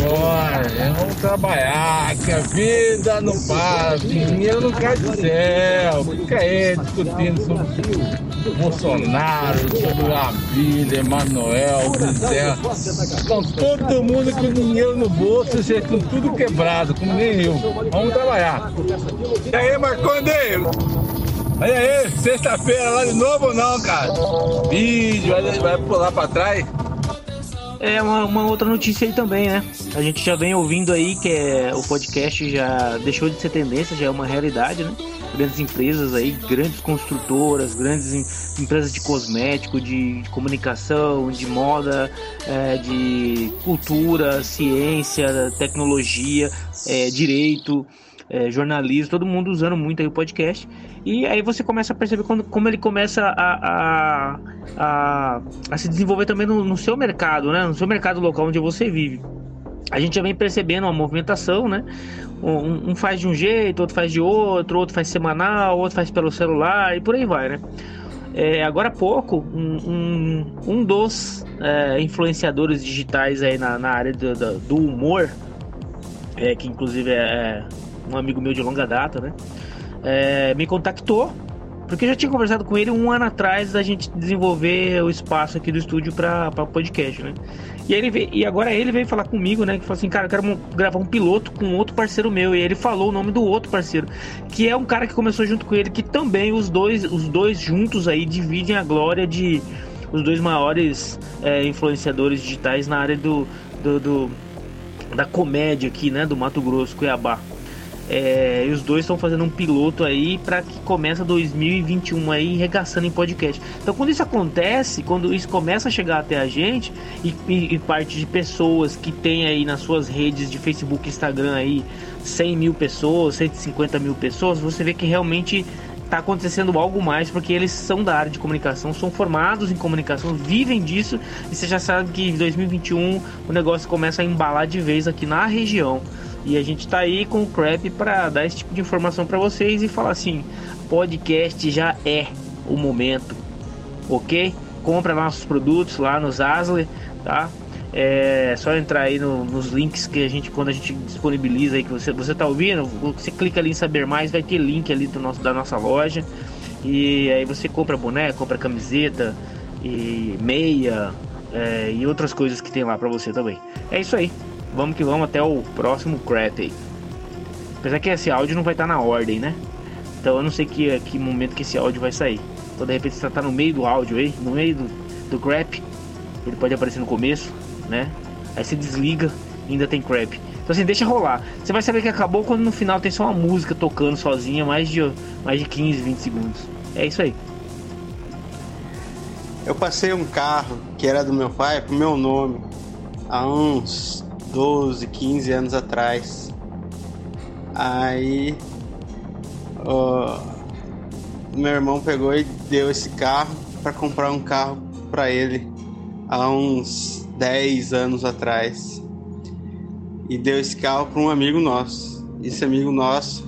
[0.03, 0.63] Bora,
[0.97, 6.03] vamos trabalhar, que a vida não para, dinheiro não cai do céu.
[6.03, 12.53] Fica aí discutindo sobre Bolsonaro, sobre a vida, Emanuel, Zé.
[12.73, 17.57] Estão todo mundo com dinheiro no bolso, vocês com tudo quebrado, como nem eu.
[17.91, 18.73] Vamos trabalhar.
[19.51, 20.31] E aí, Marconde?
[21.61, 24.11] Olha aí, sexta-feira lá de novo ou não, cara?
[24.69, 26.65] Vídeo, vai, vai pular pra trás?
[27.87, 29.63] É uma, uma outra notícia aí também, né?
[29.95, 33.95] A gente já vem ouvindo aí que é, o podcast já deixou de ser tendência,
[33.95, 34.91] já é uma realidade, né?
[35.37, 42.09] Grandes empresas aí, grandes construtoras, grandes em- empresas de cosmético, de, de comunicação, de moda,
[42.47, 46.49] é, de cultura, ciência, tecnologia,
[46.87, 47.85] é, direito,
[48.27, 50.67] é, jornalismo, todo mundo usando muito aí o podcast.
[51.05, 54.39] E aí você começa a perceber quando, como ele começa a, a,
[54.75, 57.67] a, a se desenvolver também no, no seu mercado, né?
[57.67, 59.21] No seu mercado local onde você vive.
[59.91, 61.85] A gente já vem percebendo uma movimentação, né?
[62.41, 66.09] Um, um faz de um jeito, outro faz de outro, outro faz semanal, outro faz
[66.09, 67.59] pelo celular e por aí vai, né?
[68.33, 74.11] É, agora há pouco, um, um, um dos é, influenciadores digitais aí na, na área
[74.11, 75.29] do, do, humor,
[76.35, 77.63] é, que inclusive é, é
[78.11, 79.33] um amigo meu de longa data, né?
[80.07, 81.33] É, me contactou,
[81.87, 85.57] porque eu já tinha conversado com ele um ano atrás da gente desenvolver o espaço
[85.57, 87.33] aqui do estúdio para podcast, né?
[87.89, 89.77] E, ele veio, e agora ele veio falar comigo, né?
[89.77, 92.55] Que falou assim, cara, eu quero gravar um piloto com outro parceiro meu.
[92.55, 94.07] E ele falou o nome do outro parceiro,
[94.49, 97.59] que é um cara que começou junto com ele, que também os dois, os dois
[97.59, 99.61] juntos aí dividem a glória de
[100.11, 103.47] os dois maiores é, influenciadores digitais na área do,
[103.83, 104.31] do, do-
[105.15, 106.25] da comédia aqui, né?
[106.25, 107.39] Do Mato Grosso, Cuiabá.
[108.07, 113.07] É, e os dois estão fazendo um piloto aí para que começa 2021 aí regaçando
[113.07, 113.59] em podcast.
[113.81, 116.93] Então quando isso acontece, quando isso começa a chegar até a gente
[117.23, 121.55] e, e- e parte de pessoas que tem aí nas suas redes de Facebook, Instagram
[121.55, 121.83] aí
[122.23, 125.65] 100 mil pessoas, 150 mil pessoas, você vê que realmente
[126.03, 130.35] está acontecendo algo mais porque eles são da área de comunicação, são formados em comunicação,
[130.35, 131.19] vivem disso
[131.51, 135.25] e você já sabe que em 2021 o negócio começa a embalar de vez aqui
[135.25, 136.01] na região.
[136.45, 139.37] E a gente tá aí com o Crap para dar esse tipo de informação para
[139.37, 140.43] vocês e falar assim:
[140.89, 142.27] podcast já é
[142.69, 143.35] o momento,
[144.09, 144.53] ok?
[144.83, 146.87] Compra nossos produtos lá nos Asler,
[147.23, 147.49] tá?
[147.91, 151.83] É só entrar aí no- nos links que a gente, quando a gente disponibiliza aí,
[151.83, 155.07] que você, você tá ouvindo, você clica ali em saber mais, vai ter link ali
[155.07, 156.23] do nosso, da nossa loja.
[156.83, 159.33] E aí você compra boné, compra camiseta
[159.83, 161.11] e meia
[161.53, 163.57] é, e outras coisas que tem lá pra você também.
[163.89, 164.29] É isso aí.
[164.75, 166.73] Vamos que vamos até o próximo crap aí.
[167.79, 169.55] Apesar que esse áudio não vai estar na ordem, né?
[170.19, 172.41] Então eu não sei que, que momento que esse áudio vai sair.
[172.73, 175.81] Então de repente você tá no meio do áudio aí, no meio do, do crap.
[176.45, 177.53] Ele pode aparecer no começo,
[177.87, 178.11] né?
[178.55, 179.31] Aí você desliga
[179.69, 180.33] ainda tem crap.
[180.35, 181.41] Então assim, deixa rolar.
[181.63, 184.89] Você vai saber que acabou quando no final tem só uma música tocando sozinha, mais
[184.89, 185.09] de,
[185.43, 186.61] mais de 15, 20 segundos.
[186.95, 187.33] É isso aí.
[189.65, 192.59] Eu passei um carro que era do meu pai pro meu nome
[193.29, 194.24] há uns
[194.55, 196.49] 12, 15 anos atrás.
[197.75, 198.55] Aí
[201.53, 203.53] meu irmão pegou e deu esse carro
[203.83, 204.77] para comprar um carro
[205.11, 205.67] para ele
[206.29, 209.03] há uns 10 anos atrás.
[210.29, 212.25] E deu esse carro para um amigo nosso.
[212.41, 213.45] Esse amigo nosso,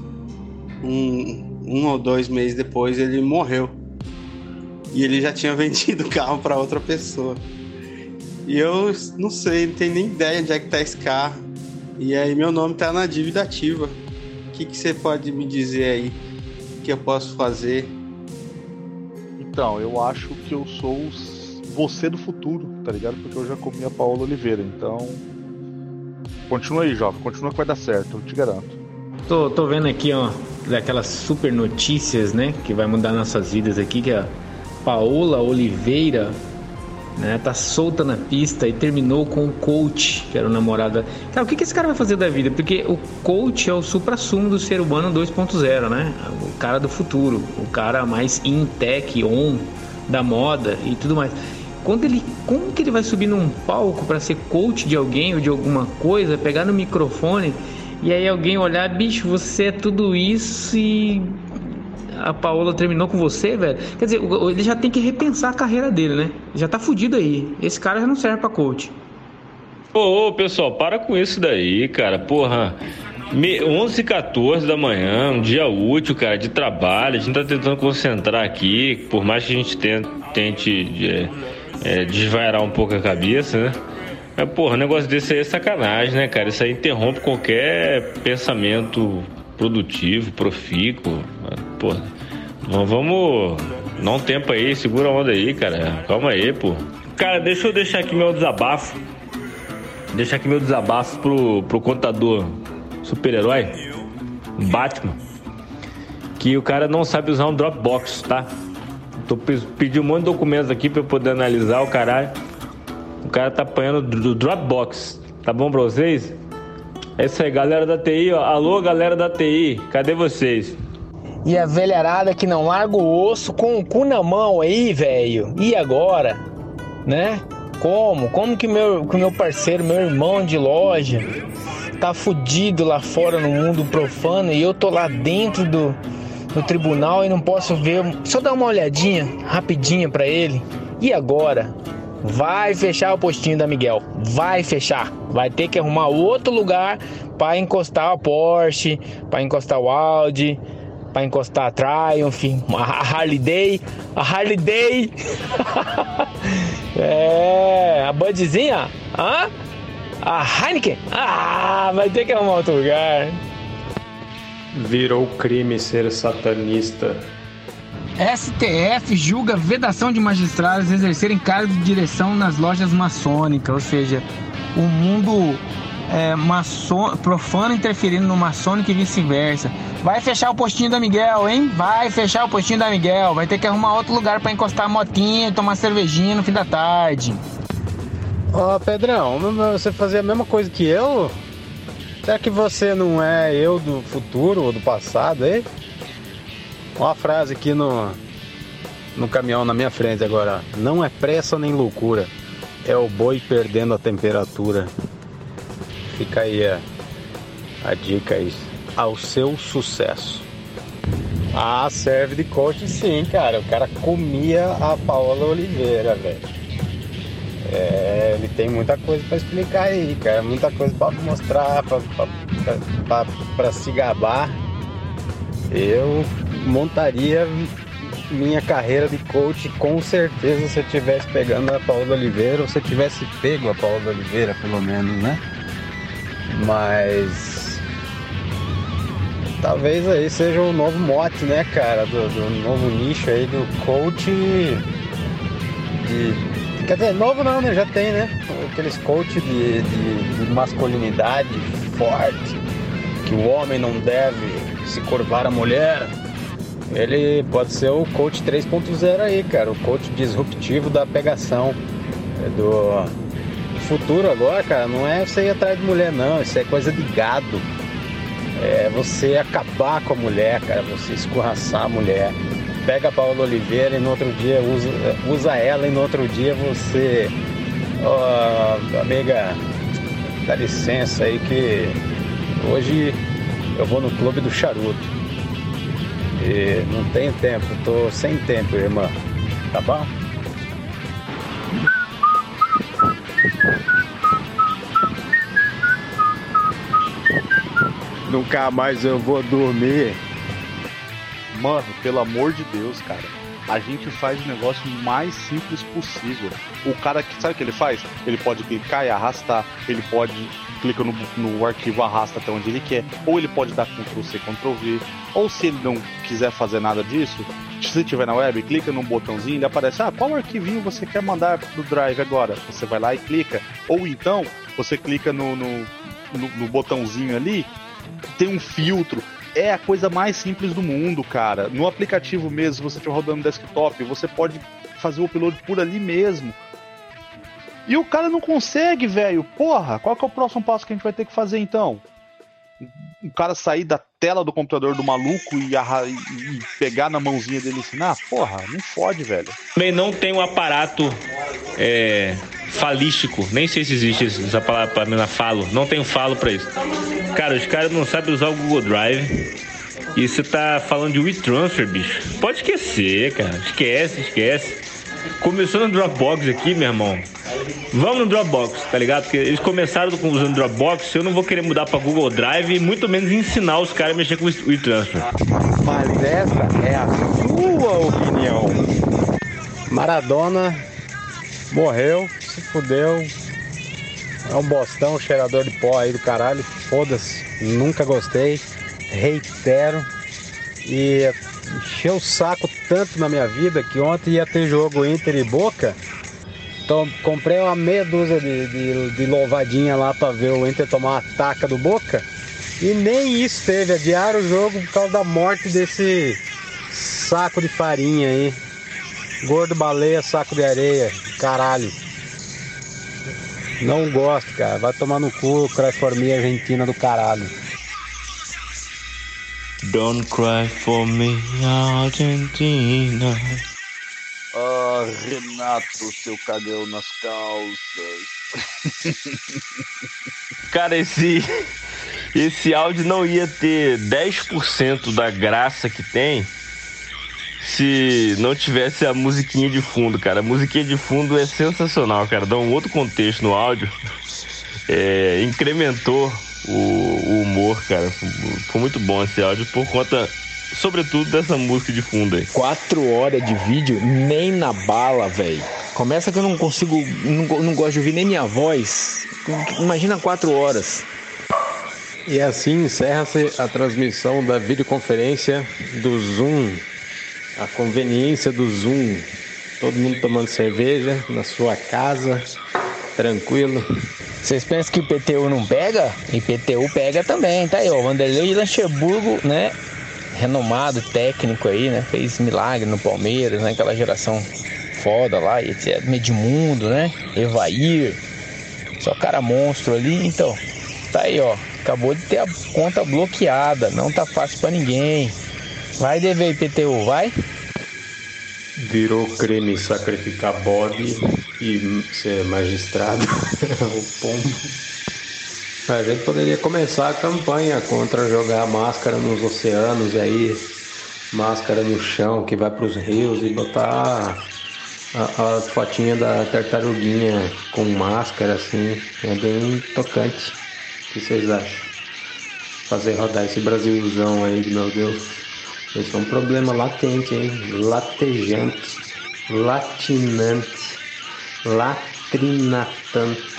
[0.83, 3.69] um, um ou dois meses depois, ele morreu
[4.93, 7.33] e ele já tinha vendido o carro para outra pessoa.
[8.47, 11.35] E eu não sei, não tenho nem ideia onde é que tá esse carro.
[11.99, 13.89] E aí meu nome tá na dívida ativa.
[14.47, 16.13] O que, que você pode me dizer aí
[16.81, 17.85] que eu posso fazer?
[19.37, 21.09] Então, eu acho que eu sou
[21.75, 23.17] você do futuro, tá ligado?
[23.17, 25.09] Porque eu já comi a Paola Oliveira, então.
[26.47, 28.77] Continua aí, jovem, continua que vai dar certo, eu te garanto.
[29.27, 30.31] Tô, tô vendo aqui, ó,
[30.69, 32.53] daquelas super notícias, né?
[32.63, 34.25] Que vai mudar nossas vidas aqui, que a
[34.85, 36.31] Paola Oliveira,
[37.17, 41.03] né, tá solta na pista e terminou com o coach, que era o namorado.
[41.33, 42.51] Cara, o que, que esse cara vai fazer da vida?
[42.51, 46.13] Porque o coach é o supra-sumo do ser humano 2.0, né?
[46.41, 49.57] O cara do futuro, o cara mais in tech, on
[50.07, 51.31] da moda e tudo mais.
[51.83, 55.41] quando ele, como que ele vai subir num palco para ser coach de alguém ou
[55.41, 57.53] de alguma coisa, pegar no microfone
[58.03, 61.21] e aí alguém olhar, bicho, você é tudo isso e
[62.23, 63.77] a Paola terminou com você, velho.
[63.97, 66.31] Quer dizer, ele já tem que repensar a carreira dele, né?
[66.55, 67.47] Já tá fudido aí.
[67.61, 68.91] Esse cara já não serve pra coach.
[69.93, 72.19] Ô, ô, pessoal, para com isso daí, cara.
[72.19, 72.75] Porra,
[73.31, 77.15] me- 11 e 14 da manhã, um dia útil, cara, de trabalho.
[77.15, 81.05] A gente tá tentando concentrar aqui, por mais que a gente tente, tente
[81.83, 83.71] é, é, desvairar um pouco a cabeça, né?
[84.35, 86.49] Mas, porra, um negócio desse aí é sacanagem, né, cara?
[86.49, 89.23] Isso aí interrompe qualquer pensamento
[89.57, 91.19] produtivo, profícuo.
[92.69, 93.57] Não vamos.
[94.01, 96.03] Um tempo aí, segura a onda aí, cara.
[96.07, 96.75] Calma aí, pô.
[97.15, 98.95] Cara, deixa eu deixar aqui meu desabafo.
[100.13, 102.45] Deixar aqui meu desabafo pro, pro contador
[103.03, 103.67] super-herói,
[104.71, 105.13] Batman.
[106.39, 108.45] Que o cara não sabe usar um Dropbox, tá?
[109.27, 112.29] Tô pe- pedi um monte de documentos aqui pra eu poder analisar o caralho.
[113.25, 115.19] O cara tá apanhando do do Dropbox.
[115.43, 116.33] Tá bom pra vocês?
[117.17, 118.43] É isso aí, galera da TI, ó.
[118.43, 120.77] Alô, galera da TI, cadê vocês?
[121.43, 125.55] E a velharada que não larga o osso com o cu na mão aí, velho.
[125.59, 126.37] E agora?
[127.07, 127.41] Né?
[127.79, 128.29] Como?
[128.29, 131.19] Como que meu, que meu parceiro, meu irmão de loja,
[131.99, 135.95] tá fudido lá fora no mundo profano e eu tô lá dentro do,
[136.53, 138.03] do tribunal e não posso ver.
[138.25, 140.61] Só dar uma olhadinha rapidinha pra ele.
[141.01, 141.73] E agora?
[142.23, 144.01] Vai fechar o postinho da Miguel.
[144.23, 145.11] Vai fechar.
[145.29, 146.97] Vai ter que arrumar outro lugar
[147.37, 148.99] para encostar a Porsche,
[149.29, 150.59] para encostar o Audi,
[151.13, 152.43] para encostar a Triumph,
[152.75, 153.81] a Harley Day,
[154.15, 155.11] a Harley Day.
[156.97, 158.87] é, a Budzinha,
[159.17, 159.49] hã?
[160.21, 160.97] A Heineken?
[161.11, 163.27] Ah, vai ter que arrumar outro lugar.
[164.75, 167.15] Virou crime ser satanista.
[168.17, 174.23] STF julga vedação de magistrados exercerem cargos de direção nas lojas maçônicas, ou seja,
[174.75, 175.55] o mundo
[176.11, 179.71] é, maçom, profano interferindo no maçônico e vice-versa.
[180.03, 181.71] Vai fechar o postinho da Miguel, hein?
[181.75, 183.35] Vai fechar o postinho da Miguel.
[183.35, 186.51] Vai ter que arrumar outro lugar para encostar a motinha e tomar cervejinha no fim
[186.51, 187.35] da tarde.
[188.51, 189.37] Ó, Pedrão,
[189.73, 191.29] você fazia a mesma coisa que eu?
[192.23, 195.63] Será que você não é eu do futuro ou do passado, hein?
[196.97, 198.11] Uma frase aqui no,
[199.15, 200.61] no caminhão na minha frente agora.
[200.77, 202.27] Não é pressa nem loucura.
[202.85, 204.87] É o boi perdendo a temperatura.
[206.17, 206.79] Fica aí a,
[207.85, 208.51] a dica aí.
[208.95, 210.41] Ao seu sucesso.
[211.53, 213.59] Ah, serve de coach sim, cara.
[213.59, 216.41] O cara comia a Paola Oliveira, velho.
[217.71, 220.41] É, ele tem muita coisa pra explicar aí, cara.
[220.41, 221.83] Muita coisa pra mostrar,
[223.55, 224.49] pra se gabar.
[225.69, 226.23] Eu
[226.67, 227.47] montaria
[228.29, 232.77] minha carreira de coach com certeza se eu tivesse pegando a Paola Oliveira ou se
[232.77, 235.39] eu tivesse pego a Paola Oliveira, pelo menos, né?
[236.65, 237.79] Mas
[239.61, 244.29] talvez aí seja o novo mote, né, cara, do, do novo nicho aí do coach
[246.07, 246.57] de
[246.87, 247.73] Quer dizer, novo não, né?
[247.73, 248.29] Já tem, né?
[248.71, 251.49] Aqueles coach de, de, de masculinidade
[251.97, 252.57] forte,
[253.25, 254.37] que o homem não deve
[254.85, 256.07] se curvar à mulher.
[256.93, 259.71] Ele pode ser o coach 3.0 aí, cara.
[259.71, 261.73] O coach disruptivo da pegação.
[262.45, 263.27] É do,
[263.87, 266.41] futuro agora, cara, não é você ir atrás de mulher, não.
[266.41, 267.61] Isso é coisa de gado.
[268.61, 270.81] É você acabar com a mulher, cara.
[270.83, 272.31] Você escorraçar a mulher
[272.87, 274.89] pega a Paula Oliveira e no outro dia usa,
[275.29, 277.29] usa ela e no outro dia você.
[278.01, 279.53] Ó, amiga,
[280.47, 281.89] dá licença aí que
[282.71, 283.13] hoje
[283.77, 285.17] eu vou no clube do charuto.
[286.49, 289.09] E não tenho tempo, tô sem tempo, irmã.
[289.73, 290.07] Tá bom?
[298.31, 300.15] Nunca mais eu vou dormir.
[301.59, 303.36] Mano, pelo amor de Deus, cara.
[303.67, 306.49] A gente faz o negócio mais simples possível.
[306.85, 308.01] O cara que sabe o que ele faz?
[308.25, 309.65] Ele pode clicar e arrastar.
[309.87, 310.49] Ele pode
[310.81, 313.03] clica no, no arquivo arrasta até onde ele quer.
[313.25, 314.99] Ou ele pode dar Ctrl C, Ctrl V.
[315.33, 315.95] Ou se ele não
[316.27, 317.45] quiser fazer nada disso,
[317.81, 321.57] se tiver na web, clica num botãozinho, ele aparece, ah, qual arquivinho você quer mandar
[321.59, 322.55] pro Drive agora?
[322.69, 323.61] Você vai lá e clica.
[323.87, 324.45] Ou então,
[324.75, 325.79] você clica no, no,
[326.33, 327.65] no, no botãozinho ali,
[328.37, 329.21] tem um filtro
[329.57, 331.67] é a coisa mais simples do mundo, cara.
[331.67, 334.59] No aplicativo mesmo, você estiver rodando desktop, você pode
[334.97, 336.53] fazer o upload por ali mesmo.
[337.87, 339.43] E o cara não consegue, velho.
[339.43, 342.01] Porra, qual que é o próximo passo que a gente vai ter que fazer então?
[343.27, 347.77] O cara sair da tela do computador do maluco e, e- pegar na mãozinha dele
[347.77, 349.47] e ensinar, porra, não fode, velho.
[349.73, 351.13] Também não tem um aparato
[351.77, 352.35] é,
[352.71, 353.47] falístico.
[353.51, 355.67] Nem sei se existe essa palavra pra mim, falo.
[355.71, 356.67] Não tem falo pra isso.
[357.35, 359.55] Cara, os caras não sabem usar o Google Drive.
[360.15, 362.39] E você tá falando de WeTransfer, bicho.
[362.39, 363.55] Pode esquecer, cara.
[363.57, 364.75] Esquece, esquece.
[365.41, 367.19] Começou no Dropbox aqui, meu irmão.
[367.93, 369.23] Vamos no Dropbox, tá ligado?
[369.23, 371.13] Porque eles começaram com- usando Dropbox.
[371.15, 374.17] Eu não vou querer mudar pra Google Drive e muito menos ensinar os caras a
[374.17, 375.21] mexer com o WeTransfer.
[375.83, 378.65] Mas essa é a sua opinião.
[379.91, 380.75] Maradona
[381.71, 383.25] morreu, se fudeu.
[384.49, 386.63] É um bostão, cheirador de pó aí do caralho.
[386.63, 388.59] Foda-se, nunca gostei.
[389.09, 390.03] Reitero.
[390.85, 391.29] E
[391.77, 395.93] encheu o saco tanto na minha vida que ontem ia ter jogo Inter e Boca.
[396.87, 401.15] Então comprei uma meia dúzia de, de, de louvadinha lá pra ver o Inter tomar
[401.15, 402.23] uma taca do Boca.
[402.81, 406.39] E nem isso teve, adiaram o jogo por causa da morte desse
[406.89, 408.53] saco de farinha aí.
[409.43, 411.91] Gordo baleia, saco de areia, caralho.
[413.81, 414.77] Não gosto, cara.
[414.77, 417.45] Vai tomar no cu, Craiformia Argentina do caralho.
[419.91, 421.37] Don't cry for me,
[422.01, 423.35] Argentina.
[424.59, 428.27] Ah, Renato, seu cagão nas calças.
[430.71, 431.43] Cara, esse,
[432.33, 436.43] esse áudio não ia ter 10% da graça que tem
[437.61, 440.39] se não tivesse a musiquinha de fundo, cara.
[440.39, 442.45] A musiquinha de fundo é sensacional, cara.
[442.45, 443.91] Dá um outro contexto no áudio.
[444.87, 446.33] É, incrementou
[446.65, 448.09] o, o humor, cara.
[448.71, 450.27] Foi, muito bom esse áudio por conta,
[450.73, 452.45] sobretudo, dessa música de fundo aí.
[452.47, 455.63] Quatro horas de vídeo, nem na bala, velho.
[455.93, 459.27] Começa que eu não consigo, não, não gosto de ouvir nem minha voz.
[459.79, 461.03] Imagina quatro horas.
[462.27, 465.65] E assim encerra-se a transmissão da videoconferência
[466.01, 466.71] do Zoom.
[467.57, 469.15] A conveniência do Zoom.
[469.79, 472.43] Todo mundo tomando cerveja na sua casa,
[473.15, 473.83] tranquilo.
[474.41, 476.13] Vocês pensam que o IPTU não pega?
[476.33, 478.01] IPTU pega também, tá aí, ó.
[478.01, 479.71] Vanderlei Lancheburgo, né?
[480.39, 482.01] Renomado técnico aí, né?
[482.01, 483.71] Fez milagre no Palmeiras, né?
[483.71, 484.41] Aquela geração
[485.03, 486.03] foda lá, e etc.
[486.03, 487.11] Medmundo, né?
[487.35, 488.15] Evair.
[488.99, 490.57] Só cara monstro ali, então.
[491.11, 491.55] Tá aí, ó.
[491.81, 493.89] Acabou de ter a conta bloqueada.
[493.89, 495.31] Não tá fácil pra ninguém.
[495.99, 497.31] Vai dever IPTU, vai?
[498.75, 501.15] Virou crime sacrificar bode
[501.59, 503.25] e ser magistrado.
[503.95, 504.53] o pombo.
[505.87, 510.69] A gente poderia começar a campanha contra jogar máscara nos oceanos aí,
[511.31, 514.49] máscara no chão que vai para os rios e botar
[515.13, 519.01] a, a fotinha da tartaruguinha com máscara assim.
[519.23, 520.53] É bem tocante.
[521.05, 521.87] O que vocês acham?
[522.85, 525.45] Fazer rodar esse Brasilzão aí, meu Deus.
[525.95, 527.67] Esse é um problema latente, hein?
[527.71, 529.01] Latejante,
[529.49, 530.99] latinante,
[531.65, 533.56] latrinatante.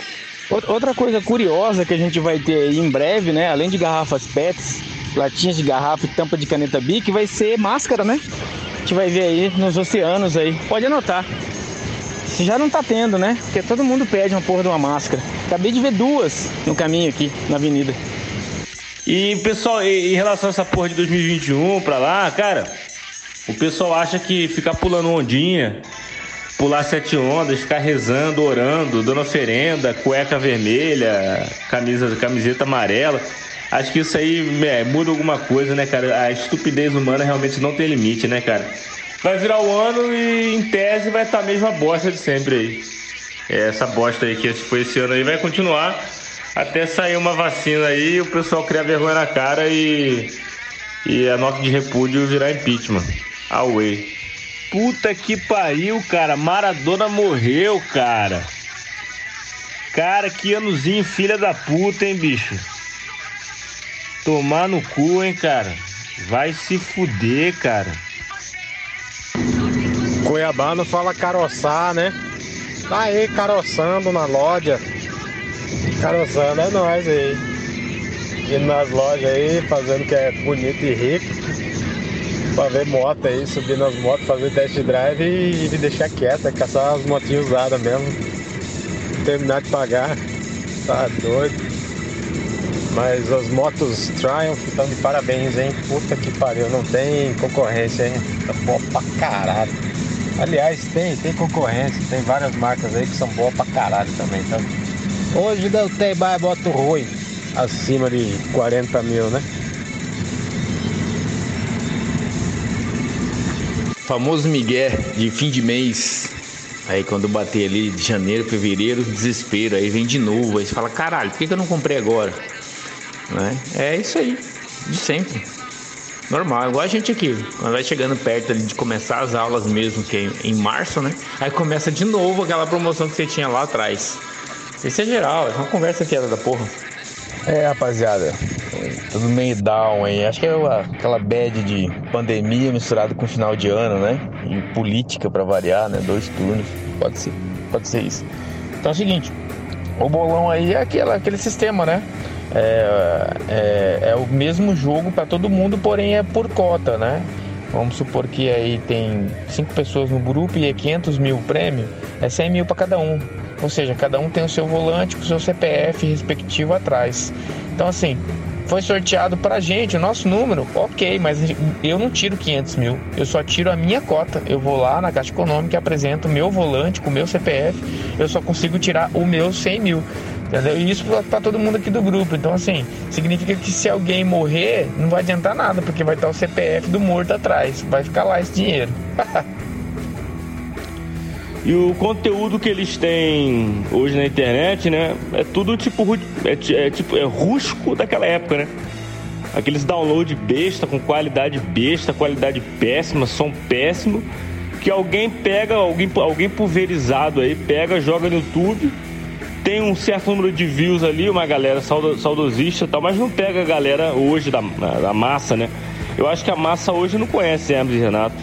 [0.51, 3.49] Out- Outra coisa curiosa que a gente vai ter aí em breve, né?
[3.51, 4.80] Além de garrafas PETs,
[5.14, 8.20] latinhas de garrafa e tampa de caneta Bic, vai ser máscara, né?
[8.76, 10.55] A gente vai ver aí nos oceanos aí.
[10.68, 11.24] Pode anotar.
[12.40, 13.36] Já não tá tendo, né?
[13.44, 15.22] Porque todo mundo pede uma porra de uma máscara.
[15.46, 17.92] Acabei de ver duas no caminho aqui, na avenida.
[19.07, 22.70] E pessoal, em relação a essa porra de 2021 pra lá, cara,
[23.49, 25.80] o pessoal acha que ficar pulando ondinha,
[26.59, 33.21] pular sete ondas, ficar rezando, orando, dando oferenda, cueca vermelha, camisa, camiseta amarela.
[33.71, 36.23] Acho que isso aí é, muda alguma coisa, né, cara?
[36.23, 38.69] A estupidez humana realmente não tem limite, né, cara?
[39.23, 42.83] Vai virar o ano e em tese vai estar a mesma bosta de sempre aí.
[43.49, 45.99] É, Essa bosta aí que foi esse ano aí vai continuar
[46.57, 50.29] até sair uma vacina aí o pessoal criar vergonha na cara e,
[51.07, 53.05] e a nota de repúdio virar impeachment.
[53.51, 54.19] Away.
[54.71, 56.37] Puta que pariu, cara.
[56.37, 58.45] Maradona morreu, cara.
[59.93, 62.57] Cara, que anozinho filha da puta, hein, bicho?
[64.25, 65.75] Tomar no cu, hein, cara.
[66.29, 67.91] Vai se fuder, cara.
[70.27, 72.12] Cuiabá não fala caroçar, né?
[72.89, 74.79] Tá aí caroçando na loja.
[76.01, 77.37] Caroçando é nós aí.
[78.51, 81.78] Indo nas lojas aí, fazendo que é bonito e rico.
[82.55, 86.94] Pra ver moto aí, subir nas motos, fazer test drive e, e deixar quieta, caçar
[86.94, 88.07] as motinhas usadas mesmo.
[89.24, 90.16] Terminar de pagar.
[90.86, 91.55] Tá doido.
[92.94, 95.70] Mas as motos Triumph estão de parabéns, hein?
[95.86, 98.14] Puta que pariu, não tem concorrência, hein?
[98.46, 99.70] Tá boa pra caralho.
[100.38, 104.59] Aliás, tem, tem concorrência, tem várias marcas aí que são boas pra caralho também, tá?
[105.38, 107.07] Hoje deu tem mais moto ruim,
[107.57, 109.42] acima de 40 mil, né?
[114.09, 116.31] Famoso Miguel de fim de mês.
[116.89, 119.77] Aí quando bater ali de janeiro, fevereiro, desespero.
[119.77, 120.57] Aí vem de novo.
[120.57, 122.33] Aí você fala, caralho, por que, eu não comprei agora?
[123.29, 123.59] Né?
[123.75, 124.39] É isso aí,
[124.87, 125.43] de sempre.
[126.31, 127.37] Normal, igual a gente aqui.
[127.59, 131.15] Quando vai chegando perto de começar as aulas mesmo, que é em março, né?
[131.39, 134.19] Aí começa de novo aquela promoção que você tinha lá atrás.
[134.83, 136.67] Isso é geral, é uma conversa fiada da porra.
[137.47, 138.35] É, rapaziada,
[139.11, 140.24] tudo meio down aí.
[140.24, 144.18] Acho que é uma- aquela bad de pandemia misturado com final de ano, né?
[144.49, 146.01] E política pra variar, né?
[146.05, 146.66] Dois turnos.
[146.99, 147.33] Pode ser,
[147.70, 148.24] pode ser isso.
[148.79, 149.33] Então é o seguinte,
[149.99, 152.03] o bolão aí é aquela, aquele sistema, né?
[152.55, 157.22] É, é, é o mesmo jogo pra todo mundo, porém é por cota, né?
[157.72, 161.87] Vamos supor que aí tem cinco pessoas no grupo e é 500 mil prêmio,
[162.22, 163.18] é 100 mil para cada um.
[163.61, 167.33] Ou seja, cada um tem o seu volante com o seu CPF respectivo atrás.
[167.74, 168.16] Então, assim,
[168.69, 171.39] foi sorteado pra gente o nosso número, ok, mas
[171.83, 174.43] eu não tiro 500 mil, eu só tiro a minha cota.
[174.47, 177.79] Eu vou lá na Caixa Econômica apresento o meu volante com o meu CPF,
[178.19, 180.03] eu só consigo tirar o meu 100 mil.
[180.47, 180.79] Entendeu?
[180.79, 182.35] E isso para todo mundo aqui do grupo.
[182.35, 186.33] Então, assim, significa que se alguém morrer, não vai adiantar nada, porque vai estar o
[186.33, 187.83] CPF do morto atrás.
[187.83, 188.91] Vai ficar lá esse dinheiro.
[191.65, 195.15] E o conteúdo que eles têm hoje na internet, né?
[195.33, 196.05] É tudo tipo.
[196.45, 197.17] É, é tipo.
[197.17, 198.69] É rústico daquela época, né?
[199.55, 204.23] Aqueles download besta, com qualidade besta, qualidade péssima, som péssimo.
[204.81, 208.93] Que alguém pega, alguém, alguém pulverizado aí, pega, joga no YouTube.
[209.65, 213.29] Tem um certo número de views ali, uma galera saudo- saudosista e tal, mas não
[213.29, 215.69] pega a galera hoje da, da massa, né?
[216.17, 218.37] Eu acho que a massa hoje não conhece Hermes e Renato.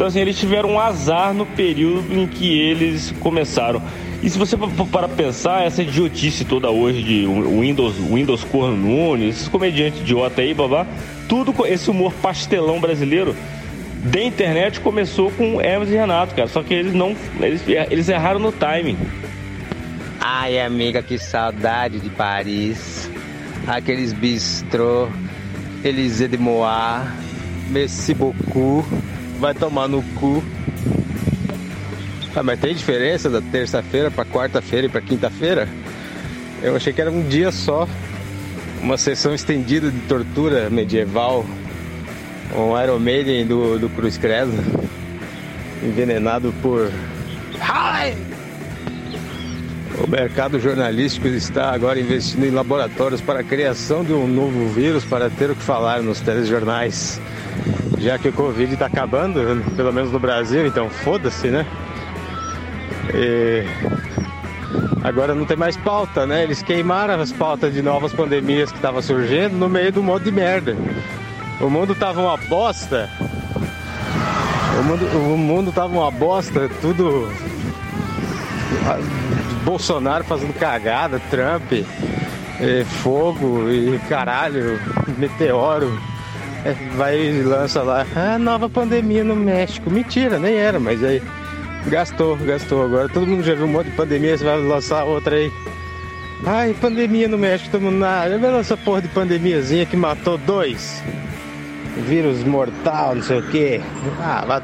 [0.00, 3.82] Então, assim, eles tiveram um azar no período em que eles começaram.
[4.22, 9.36] E se você pa- para pensar, essa idiotice toda hoje de Windows, Windows Corno Nunes,
[9.36, 10.86] esses comediantes idiota aí, babá,
[11.28, 13.36] tudo esse humor pastelão brasileiro
[14.02, 16.48] da internet começou com Hermes e Renato, cara.
[16.48, 17.14] Só que eles não.
[17.38, 18.96] Eles, eles erraram no timing.
[20.18, 23.10] Ai, amiga, que saudade de Paris.
[23.66, 25.08] Aqueles bistrô,
[25.84, 27.02] Élysée de Moir,
[27.68, 28.82] Merci beaucoup,
[29.40, 30.44] vai tomar no cu.
[32.36, 35.66] Ah, mas tem diferença da terça-feira pra quarta-feira e pra quinta-feira?
[36.62, 37.88] Eu achei que era um dia só.
[38.82, 41.44] Uma sessão estendida de tortura medieval.
[42.54, 44.52] Um Iron Maiden do, do Cruz Credo.
[45.82, 46.92] Envenenado por.
[50.02, 55.04] O mercado jornalístico está agora investindo em laboratórios para a criação de um novo vírus
[55.04, 57.20] para ter o que falar nos telejornais.
[57.98, 59.40] Já que o Covid está acabando,
[59.76, 61.66] pelo menos no Brasil, então foda-se, né?
[63.14, 63.64] E
[65.02, 66.42] agora não tem mais pauta, né?
[66.42, 70.32] Eles queimaram as pautas de novas pandemias que estavam surgindo no meio do monte de
[70.32, 70.76] merda.
[71.60, 73.10] O mundo tava uma bosta.
[74.78, 77.30] O mundo, o mundo tava uma bosta, tudo
[79.64, 84.80] Bolsonaro fazendo cagada, Trump, eh, fogo e caralho,
[85.18, 86.00] meteoro.
[86.96, 89.90] Vai e lança lá, ah, nova pandemia no México.
[89.90, 91.22] Mentira, nem era, mas aí
[91.86, 92.84] gastou, gastou.
[92.84, 95.50] Agora todo mundo já viu um monte de pandemia, você vai lançar outra aí.
[96.46, 101.02] Ai, pandemia no México, todo mundo, ah, vai lançar porra de pandemiazinha que matou dois.
[102.06, 103.80] Vírus mortal, não sei o que.
[104.20, 104.60] Ah, vai.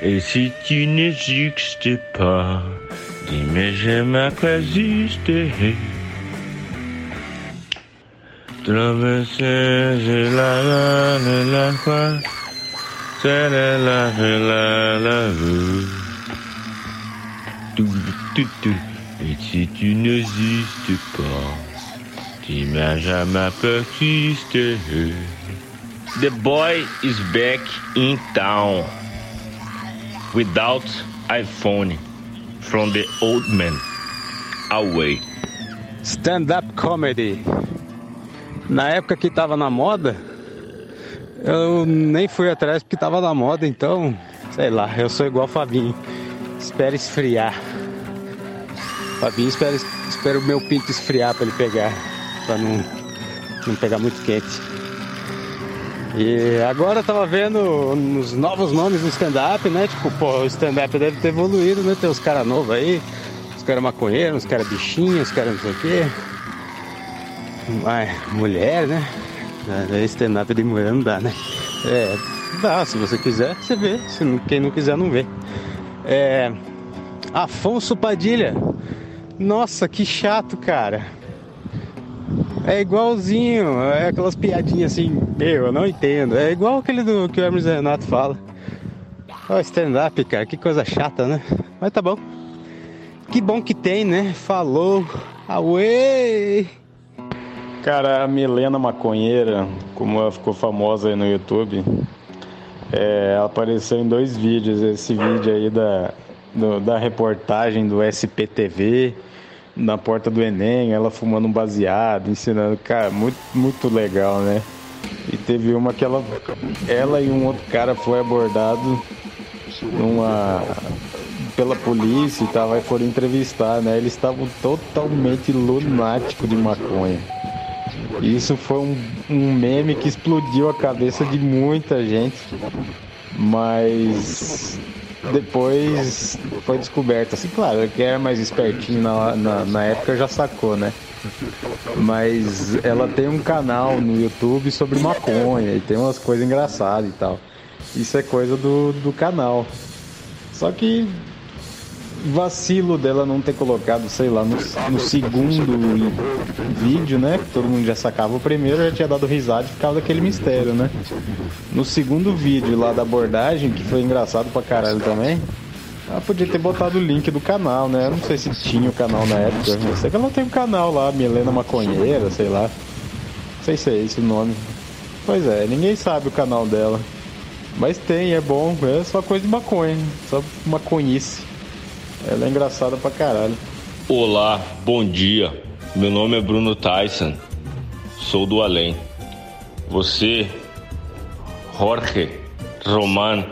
[0.00, 2.62] Et si tu n'existes pas,
[3.28, 4.60] dis-moi j'aime à quoi.
[8.68, 12.20] Traverser j'ai la la la la quoi,
[13.22, 15.18] c'est la la la la la.
[19.22, 21.48] Et si tu n'existes pas,
[22.46, 24.76] dis-moi à quoi exister.
[26.20, 27.60] The boy is back
[27.96, 28.84] in town
[30.34, 30.84] without
[31.30, 31.96] iPhone
[32.60, 33.72] from the old man
[34.70, 35.18] away.
[36.02, 37.42] Stand-up comedy.
[38.68, 40.14] Na época que tava na moda,
[41.42, 44.16] eu nem fui atrás porque tava na moda, então,
[44.54, 45.94] sei lá, eu sou igual Fabinho.
[46.60, 47.54] Espera esfriar.
[49.20, 51.92] Fabinho espera, espera o meu pinto esfriar pra ele pegar,
[52.46, 52.84] pra não,
[53.66, 54.60] não pegar muito quente.
[56.16, 57.58] E agora eu tava vendo
[58.18, 59.86] os novos nomes do stand-up, né?
[59.88, 61.96] Tipo, pô, o stand-up deve ter evoluído, né?
[61.98, 63.00] Tem uns caras novos aí,
[63.56, 66.06] os caras maconheiros, os caras bichinhos, os caras não sei o quê.
[68.32, 69.06] Mulher, né?
[69.92, 71.32] É, Stand-up de mulher não dá, né?
[71.84, 72.16] É,
[72.62, 73.98] dá, se você quiser, você vê.
[74.08, 75.26] Se não, quem não quiser, não vê.
[76.04, 76.50] É,
[77.34, 78.54] Afonso Padilha.
[79.38, 81.06] Nossa, que chato, cara.
[82.66, 86.36] É igualzinho, é aquelas piadinhas assim, meu, eu não entendo.
[86.36, 88.38] É igual aquele do que o Hermes Renato fala.
[89.48, 91.42] Ó, stand-up, cara, que coisa chata, né?
[91.80, 92.18] Mas tá bom.
[93.30, 94.32] Que bom que tem, né?
[94.34, 95.06] Falou.
[95.46, 96.77] Away!
[97.88, 101.82] Cara, a Milena Maconheira, como ela ficou famosa aí no YouTube,
[102.92, 104.82] é, ela apareceu em dois vídeos.
[104.82, 106.12] Esse vídeo aí da,
[106.54, 109.14] do- da reportagem do SPTV,
[109.74, 112.76] na porta do Enem, ela fumando um baseado, ensinando.
[112.76, 114.60] Cara, muito, muito legal, né?
[115.32, 116.22] E teve uma que ela,
[116.86, 119.02] ela e um outro cara foi abordado
[119.94, 120.62] numa
[121.56, 123.96] pela polícia e tal, foram entrevistar, né?
[123.96, 127.37] Eles estavam totalmente lunáticos de maconha.
[128.22, 128.96] Isso foi um,
[129.30, 132.36] um meme que explodiu a cabeça de muita gente,
[133.38, 134.78] mas
[135.32, 137.34] depois foi descoberto.
[137.34, 140.92] Assim, claro, quem era mais espertinho na, na, na época já sacou, né?
[141.96, 147.12] Mas ela tem um canal no YouTube sobre maconha e tem umas coisas engraçadas e
[147.12, 147.38] tal.
[147.96, 149.66] Isso é coisa do, do canal.
[150.52, 151.08] Só que
[152.26, 154.56] vacilo dela não ter colocado, sei lá, no,
[154.90, 156.12] no segundo
[156.76, 157.38] vídeo, né?
[157.38, 160.72] Que todo mundo já sacava o primeiro, já tinha dado risada e ficava daquele mistério,
[160.74, 160.90] né?
[161.72, 165.40] No segundo vídeo lá da abordagem, que foi engraçado pra caralho também,
[166.10, 168.06] ela podia ter botado o link do canal, né?
[168.06, 169.70] Eu não sei se tinha o canal na época.
[169.70, 172.62] Eu sei que ela tem um canal lá, Milena Maconheira, sei lá.
[172.62, 174.54] Não sei se é esse o nome.
[175.26, 176.98] Pois é, ninguém sabe o canal dela.
[177.76, 179.96] Mas tem, é bom, é só coisa de maconha,
[180.28, 181.42] só maconhice.
[182.26, 183.56] Ela é engraçada pra caralho.
[184.08, 185.62] Olá, bom dia.
[185.94, 187.34] Meu nome é Bruno Tyson.
[188.18, 188.96] Sou do além.
[189.88, 190.48] Você,
[191.78, 192.30] Jorge
[192.84, 193.44] Roman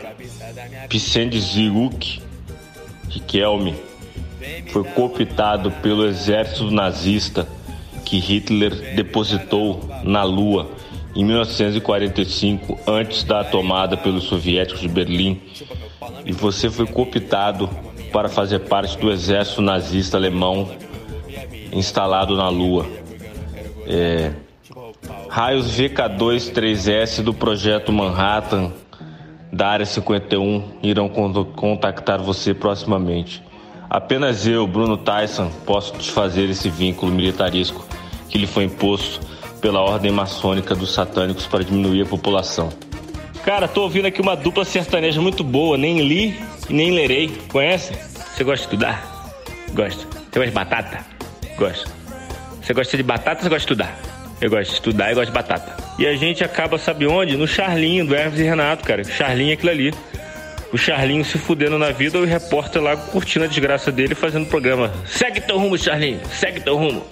[0.89, 2.21] Picendziruk
[3.09, 3.75] Riquelme,
[4.71, 7.47] foi cooptado pelo exército nazista
[8.05, 10.69] que Hitler depositou na Lua
[11.15, 15.41] em 1945, antes da tomada pelos soviéticos de Berlim.
[16.25, 17.67] E você foi cooptado
[18.17, 20.71] para fazer parte do exército nazista alemão
[21.71, 22.87] instalado na Lua.
[23.85, 24.31] É,
[25.29, 28.71] raios VK23S do projeto Manhattan
[29.53, 33.43] da Área 51 irão con- contactar você proximamente.
[33.87, 37.85] Apenas eu, Bruno Tyson, posso desfazer esse vínculo militaresco
[38.29, 39.19] que lhe foi imposto
[39.61, 42.69] pela ordem maçônica dos satânicos para diminuir a população.
[43.45, 46.35] Cara, tô ouvindo aqui uma dupla sertaneja muito boa, nem li
[46.69, 47.37] nem lerei.
[47.49, 47.93] Conhece?
[47.93, 49.33] Você gosta de estudar?
[49.73, 50.07] Gosto.
[50.07, 51.05] Você gosta de batata?
[51.57, 51.91] Gosto.
[52.61, 53.99] Você gosta de batata você gosta de estudar?
[54.39, 55.75] Eu gosto de estudar e gosto de batata.
[55.97, 57.35] E a gente acaba, sabe onde?
[57.35, 59.03] No Charlinho, do Hermes e Renato, cara.
[59.03, 59.93] Charlinho é aquilo ali.
[60.71, 64.93] O Charlinho se fudendo na vida o repórter lá curtindo a desgraça dele fazendo programa.
[65.05, 66.19] Segue teu rumo, Charlinho.
[66.31, 67.03] Segue teu rumo.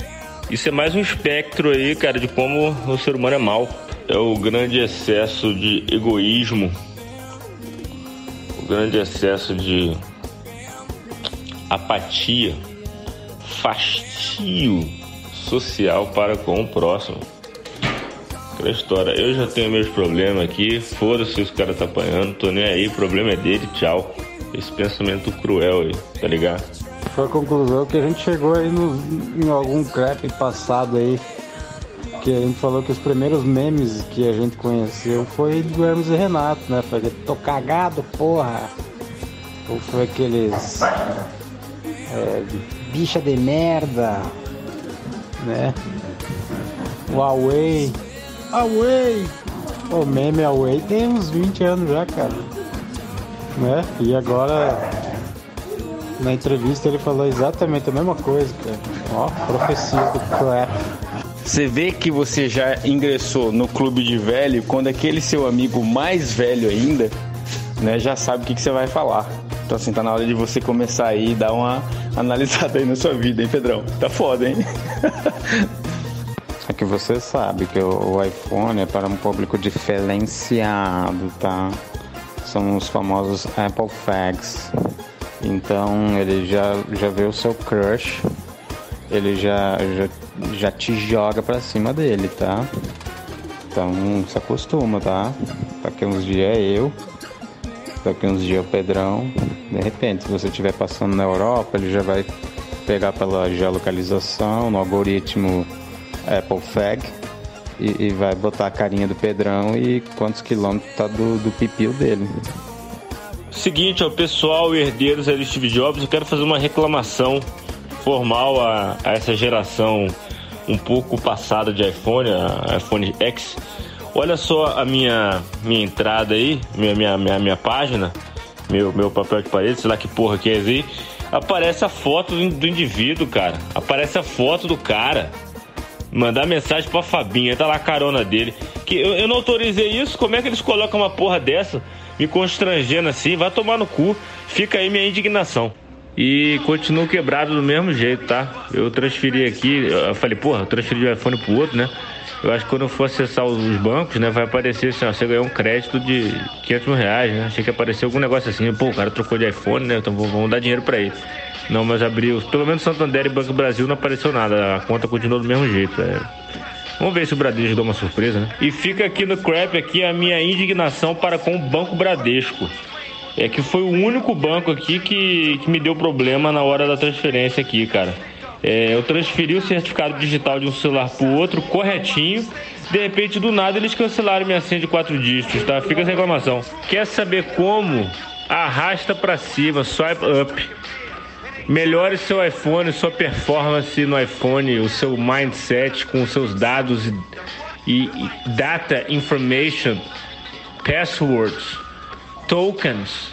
[0.52, 3.68] Isso é mais um espectro aí, cara, de como o ser humano é mau.
[4.08, 6.72] É o grande excesso de egoísmo,
[8.68, 9.96] grande excesso de
[11.70, 12.56] apatia,
[13.62, 14.88] fastio
[15.34, 17.20] social para com o próximo.
[18.54, 22.52] Aquela história, eu já tenho meus problemas aqui, foda-se se os caras tá apanhando, tô
[22.52, 24.16] nem aí, o problema é dele, tchau.
[24.54, 26.64] Esse pensamento cruel aí, tá ligado?
[27.14, 28.96] Foi a conclusão que a gente chegou aí no,
[29.44, 31.20] em algum crap passado aí.
[32.26, 36.08] Que a gente falou que os primeiros memes que a gente conheceu foi do Hermes
[36.08, 36.82] e Renato, né?
[36.82, 38.68] Foi aquele, tô cagado, porra.
[39.70, 40.82] Ou foi aqueles.
[40.82, 42.44] é,
[42.92, 44.24] bicha de merda,
[45.46, 45.72] né?
[47.14, 47.94] Away.
[48.52, 49.30] Away!
[49.92, 52.34] O meme Away tem uns 20 anos já, cara.
[53.60, 53.86] Né?
[54.00, 54.80] E agora
[56.22, 58.80] na entrevista ele falou exatamente a mesma coisa, cara.
[59.14, 61.05] Ó, profecia do crap.
[61.46, 66.34] Você vê que você já ingressou no clube de velho quando aquele seu amigo mais
[66.34, 67.10] velho ainda,
[67.82, 69.30] né, já sabe o que, que você vai falar.
[69.64, 71.84] Então assim, tá na hora de você começar aí e dar uma
[72.18, 73.84] analisada aí na sua vida, hein, Pedrão?
[74.00, 74.58] Tá foda, hein?
[76.66, 81.70] Só que você sabe que o, o iPhone é para um público diferenciado, tá?
[82.44, 84.72] São os famosos Apple Fags.
[85.44, 88.24] Então ele já, já vê o seu crush,
[89.12, 90.10] ele já, já,
[90.54, 92.66] já te joga pra cima dele, tá?
[93.70, 95.34] Então se acostuma, tá?
[95.84, 96.92] Daqui uns dias é eu,
[98.04, 99.30] daqui uns dias é o Pedrão.
[99.72, 102.26] De repente, se você estiver passando na Europa, ele já vai
[102.86, 105.66] pegar pela geolocalização, no algoritmo
[106.28, 107.02] Apple Fag
[107.80, 111.94] e, e vai botar a carinha do Pedrão e quantos quilômetros tá do, do pipil
[111.94, 112.28] dele.
[113.52, 117.40] Seguinte, ó, pessoal, herdeiros aí do Steve Jobs, eu quero fazer uma reclamação
[118.04, 120.08] formal a, a essa geração
[120.68, 123.58] um pouco passada de iPhone, a iPhone X.
[124.14, 128.14] Olha só a minha, minha entrada aí, minha, minha, minha, minha página.
[128.70, 130.86] meu, meu papel de parede, sei lá que porra que é aí,
[131.32, 133.58] aparece a foto do, indivíduo, cara.
[133.74, 135.32] Aparece a foto do cara.
[136.12, 138.54] Mandar mensagem pra Fabinha, tá lá a carona dele.
[138.86, 141.82] Que eu, eu não autorizei isso, como é que eles colocam uma porra dessa?
[142.18, 144.16] Me constrangendo assim, vai tomar no cu.
[144.48, 145.74] Fica aí minha indignação.
[146.18, 148.68] E continuo quebrado do mesmo jeito, tá?
[148.74, 151.90] Eu transferi aqui, eu falei, porra, transferi de um iPhone pro outro, né?
[152.44, 155.26] Eu acho que quando eu for acessar os bancos, né, vai aparecer assim, ó, você
[155.26, 156.32] ganhou um crédito de
[156.64, 157.46] 500 mil reais, né?
[157.46, 159.98] Achei que apareceu algum negócio assim, pô, o cara trocou de iPhone, né?
[159.98, 161.14] Então vamos dar dinheiro pra ele.
[161.70, 165.42] Não, mas abriu, pelo menos Santander e Banco Brasil não apareceu nada, a conta continuou
[165.42, 166.00] do mesmo jeito.
[166.00, 166.20] É.
[167.00, 168.50] Vamos ver se o Bradesco dá uma surpresa, né?
[168.62, 172.70] E fica aqui no Crap aqui a minha indignação para com o Banco Bradesco.
[173.38, 176.96] É que foi o único banco aqui que, que me deu problema na hora da
[176.96, 178.16] transferência aqui, cara.
[178.64, 182.48] É, eu transferi o certificado digital de um celular para o outro corretinho.
[182.90, 185.82] De repente, do nada, eles cancelaram minha senha de quatro dígitos, tá?
[185.82, 186.62] Fica essa reclamação.
[186.88, 188.10] Quer saber como?
[188.48, 190.70] Arrasta para cima, swipe up.
[191.68, 197.12] Melhore seu iPhone, sua performance no iPhone, o seu mindset com seus dados
[197.88, 199.98] e, e data information,
[200.84, 201.78] passwords,
[202.48, 203.32] tokens,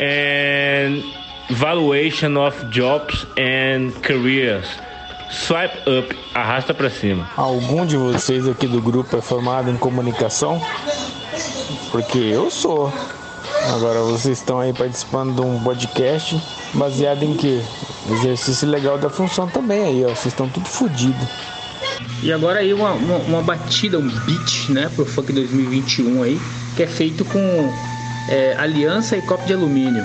[0.00, 1.02] and
[1.50, 4.66] Valuation of Jobs and Careers.
[5.30, 7.28] Swipe up, arrasta para cima.
[7.36, 10.60] Algum de vocês aqui do grupo é formado em comunicação?
[11.90, 12.92] Porque eu sou.
[13.74, 16.40] Agora vocês estão aí participando de um podcast
[16.74, 17.60] baseado em que?
[18.08, 20.08] Exercício legal da função também aí, ó.
[20.08, 21.18] Vocês estão tudo fodido.
[22.22, 26.40] E agora aí uma, uma, uma, batida, um beat, né, pro funk 2021 aí,
[26.76, 27.72] que é feito com
[28.28, 30.04] é, aliança e copo de alumínio.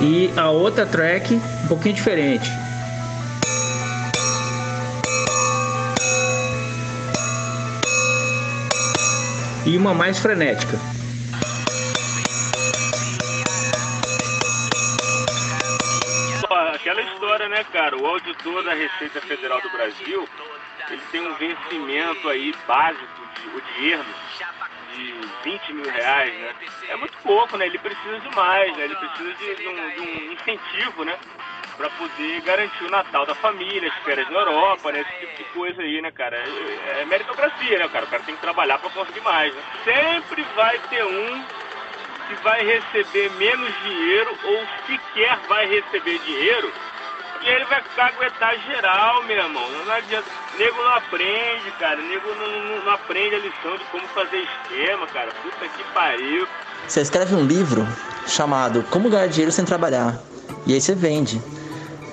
[0.00, 2.48] E a outra track um pouquinho diferente.
[9.66, 10.78] E uma mais frenética.
[16.88, 17.98] Aquela história, né, cara?
[17.98, 20.26] O auditor da Receita Federal do Brasil,
[20.88, 24.04] ele tem um vencimento aí básico de, de erro
[24.94, 26.54] de 20 mil reais, né?
[26.88, 27.66] É muito pouco, né?
[27.66, 28.84] Ele precisa de mais, né?
[28.84, 31.18] Ele precisa de, de, um, de um, incentivo, né?
[31.76, 35.00] Para poder garantir o Natal da família, as férias na Europa, né?
[35.02, 36.38] Esse tipo de coisa aí, né, cara?
[36.38, 38.06] É, é meritocracia, né, cara?
[38.06, 39.62] O cara tem que trabalhar para conseguir mais, né?
[39.84, 41.44] Sempre vai ter um
[42.36, 46.72] vai receber menos dinheiro ou sequer vai receber dinheiro
[47.42, 49.64] e ele vai ficar aguentar geral, meu irmão.
[49.70, 50.26] Não adianta.
[50.58, 51.96] Nego não aprende, cara.
[52.02, 55.30] Nego não, não, não, aprende a lição de como fazer esquema, cara.
[55.42, 56.46] Puta que pariu.
[56.86, 57.86] Você escreve um livro
[58.26, 60.20] chamado Como Ganhar Dinheiro Sem Trabalhar.
[60.66, 61.40] E aí você vende.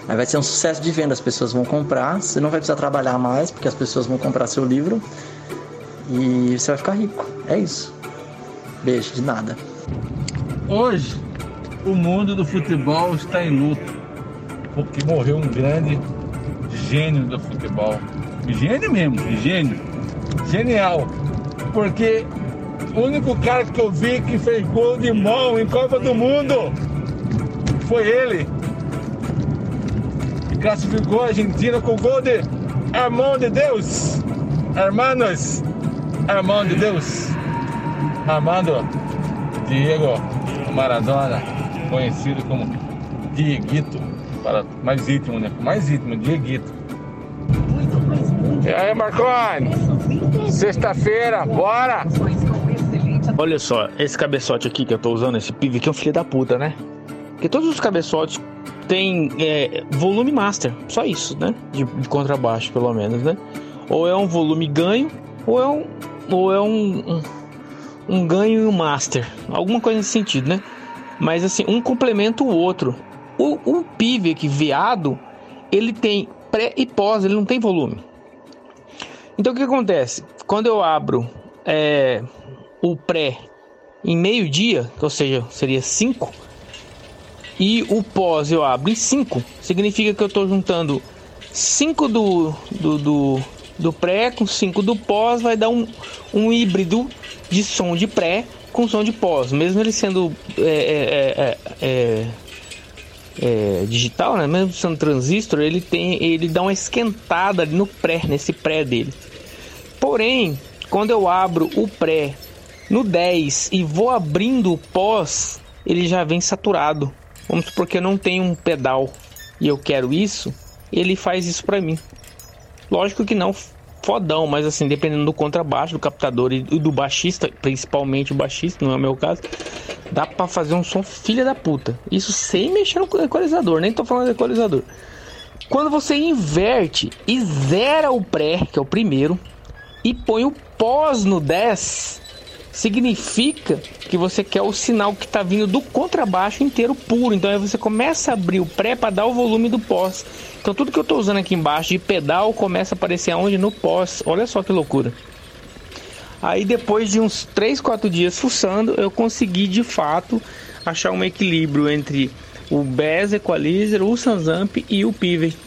[0.07, 1.13] Aí vai ser um sucesso de venda.
[1.13, 2.21] As pessoas vão comprar.
[2.21, 5.01] Você não vai precisar trabalhar mais, porque as pessoas vão comprar seu livro.
[6.09, 7.25] E você vai ficar rico.
[7.47, 7.93] É isso.
[8.83, 9.57] Beijo, de nada.
[10.67, 11.15] Hoje,
[11.85, 13.95] o mundo do futebol está em luto
[14.75, 15.97] porque morreu um grande
[16.89, 17.97] gênio do futebol.
[18.47, 19.79] Gênio mesmo, gênio.
[20.51, 21.07] Genial.
[21.73, 22.25] Porque
[22.93, 26.71] o único cara que eu vi que fez gol de mão em Copa do Mundo
[27.87, 28.47] foi ele.
[30.51, 32.41] E classificou a Argentina com gol de
[32.93, 34.21] Armão de Deus.
[34.75, 35.63] Hermanos,
[36.27, 37.29] Armão de Deus.
[38.27, 39.04] Armando
[39.67, 40.13] Diego
[40.73, 41.41] Maradona,
[41.89, 42.65] conhecido como
[43.33, 43.99] Dieguito
[44.43, 45.51] para mais íntimo, né?
[45.59, 46.71] Mais íntimo, Dieguito.
[48.63, 49.71] E aí, Marconi?
[50.51, 52.05] Sexta-feira, bora!
[53.37, 56.13] Olha só, esse cabeçote aqui que eu tô usando, esse pive aqui é um filho
[56.13, 56.73] da puta, né?
[57.31, 58.39] Porque todos os cabeçotes
[58.87, 61.53] têm é, volume master, só isso, né?
[61.71, 63.35] De, de, contrabaixo, pelo menos, né?
[63.89, 65.11] Ou é um volume ganho,
[65.45, 65.85] ou é um,
[66.31, 67.21] ou é um, um,
[68.07, 70.61] um ganho e um master, alguma coisa nesse sentido, né?
[71.19, 72.95] Mas assim, um complementa o outro.
[73.37, 75.19] O, o PIV aqui, veado,
[75.71, 78.03] ele tem pré e pós, ele não tem volume.
[79.37, 80.23] Então o que acontece?
[80.47, 81.29] Quando eu abro
[81.65, 82.23] é,
[82.81, 83.37] o pré
[84.03, 86.31] em meio dia, ou seja, seria 5,
[87.59, 91.01] e o pós eu abro em 5, significa que eu estou juntando
[91.51, 93.41] 5 do, do, do,
[93.79, 95.87] do, pré com 5 do pós, vai dar um,
[96.33, 97.09] um híbrido
[97.49, 102.27] de som de pré com som de pós, mesmo ele sendo é, é, é, é
[103.41, 104.47] é, digital, né?
[104.47, 109.13] Mesmo sendo transistor, ele tem, ele dá uma esquentada ali no pré, nesse pré dele.
[109.99, 112.35] Porém, quando eu abro o pré
[112.89, 117.13] no 10 e vou abrindo o pós, ele já vem saturado.
[117.47, 119.11] Vamos supor que eu não tenho um pedal
[119.59, 120.53] e eu quero isso,
[120.91, 121.97] ele faz isso para mim.
[122.89, 123.53] Lógico que não
[124.05, 128.93] fodão, mas assim, dependendo do contrabaixo, do captador e do baixista, principalmente o baixista, não
[128.93, 129.41] é o meu caso,
[130.11, 131.99] dá pra fazer um som filha da puta.
[132.11, 134.83] Isso sem mexer no equalizador, nem tô falando de equalizador.
[135.69, 139.39] Quando você inverte e zera o pré, que é o primeiro,
[140.03, 142.21] e põe o pós no 10,
[142.75, 147.33] significa que você quer o sinal que está vindo do contrabaixo inteiro puro.
[147.33, 150.25] Então aí você começa a abrir o pré para dar o volume do pós.
[150.59, 153.57] Então tudo que eu estou usando aqui embaixo de pedal começa a aparecer aonde?
[153.57, 154.21] No pós.
[154.25, 155.13] Olha só que loucura.
[156.41, 160.41] Aí depois de uns 3, 4 dias fuçando, eu consegui de fato
[160.85, 162.29] achar um equilíbrio entre
[162.69, 165.57] o Bass Equalizer, o Sansamp e o Pivot.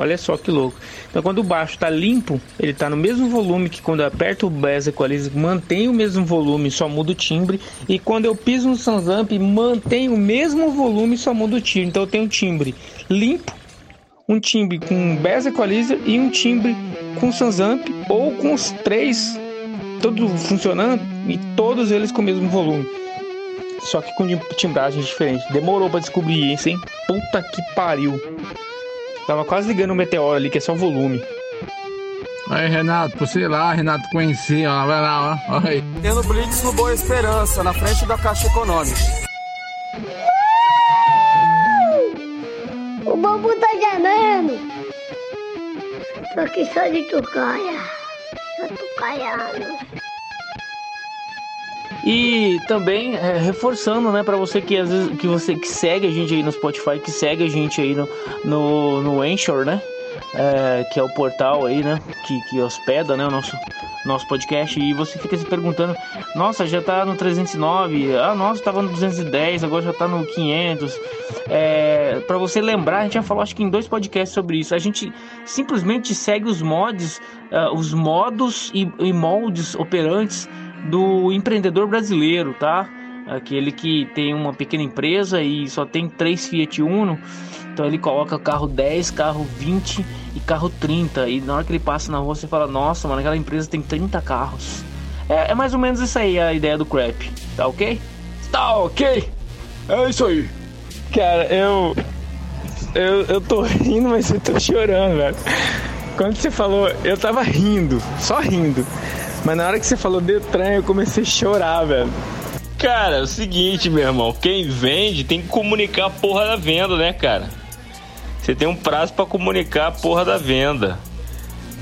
[0.00, 0.78] Olha só que louco.
[1.10, 4.46] Então quando o baixo está limpo, ele está no mesmo volume que quando eu aperto
[4.46, 7.60] o Bass Equalizer, mantém o mesmo volume, só muda o timbre.
[7.86, 11.88] E quando eu piso no Sansamp, mantém o mesmo volume, só muda o timbre.
[11.88, 12.74] Então eu tenho um timbre
[13.10, 13.52] limpo,
[14.26, 16.74] um timbre com Bass Equalizer e um timbre
[17.20, 19.38] com Sansamp ou com os três
[20.00, 22.88] todos funcionando e todos eles com o mesmo volume.
[23.82, 24.26] Só que com
[24.56, 25.44] timbragem diferente.
[25.52, 26.78] Demorou para descobrir isso, hein?
[27.06, 28.20] Puta que pariu.
[29.30, 31.22] Tava quase ligando o meteoro ali, que é só volume.
[32.50, 35.60] Aí, Renato, por sei lá, Renato conhecia, ó, vai lá, ó.
[35.64, 35.84] Aí.
[36.02, 38.98] Tendo Blitz no Boa Esperança, na frente da Caixa Econômica.
[43.06, 44.58] O bobo tá gemendo.
[46.34, 47.80] Tô aqui só de tucaia.
[48.56, 49.78] Só tucaiano.
[52.04, 56.10] E também é, reforçando, né, para você que às vezes que você que segue a
[56.10, 58.08] gente aí no Spotify, que segue a gente aí no
[58.44, 59.80] no, no Anchor, né?
[60.34, 63.56] É, que é o portal aí, né, que, que hospeda, né, o nosso
[64.04, 65.94] nosso podcast e você fica se perguntando,
[66.34, 70.98] nossa, já tá no 309, ah, nossa, tava no 210, agora já tá no 500.
[71.48, 74.74] É, para você lembrar, a gente já falou acho que em dois podcasts sobre isso.
[74.74, 75.12] A gente
[75.44, 77.20] simplesmente segue os mods,
[77.52, 80.48] uh, os modos e, e moldes operantes
[80.88, 82.88] do empreendedor brasileiro, tá?
[83.26, 87.18] Aquele que tem uma pequena empresa e só tem três Fiat Uno,
[87.72, 90.04] então ele coloca carro 10, carro 20
[90.34, 91.28] e carro 30.
[91.28, 93.80] E na hora que ele passa na rua, você fala: Nossa, mano, aquela empresa tem
[93.80, 94.82] 30 carros.
[95.28, 97.14] É, é mais ou menos isso aí a ideia do crap,
[97.56, 98.00] tá ok?
[98.50, 99.28] Tá ok?
[99.88, 100.48] É isso aí.
[101.14, 101.96] Cara, eu.
[102.94, 105.36] Eu, eu tô rindo, mas eu tô chorando, velho.
[106.16, 108.84] Quando você falou, eu tava rindo, só rindo.
[109.44, 112.12] Mas na hora que você falou Detran, eu comecei a chorar, velho.
[112.78, 114.32] Cara, é o seguinte, meu irmão.
[114.32, 117.48] Quem vende tem que comunicar a porra da venda, né, cara?
[118.40, 120.98] Você tem um prazo para comunicar a porra da venda.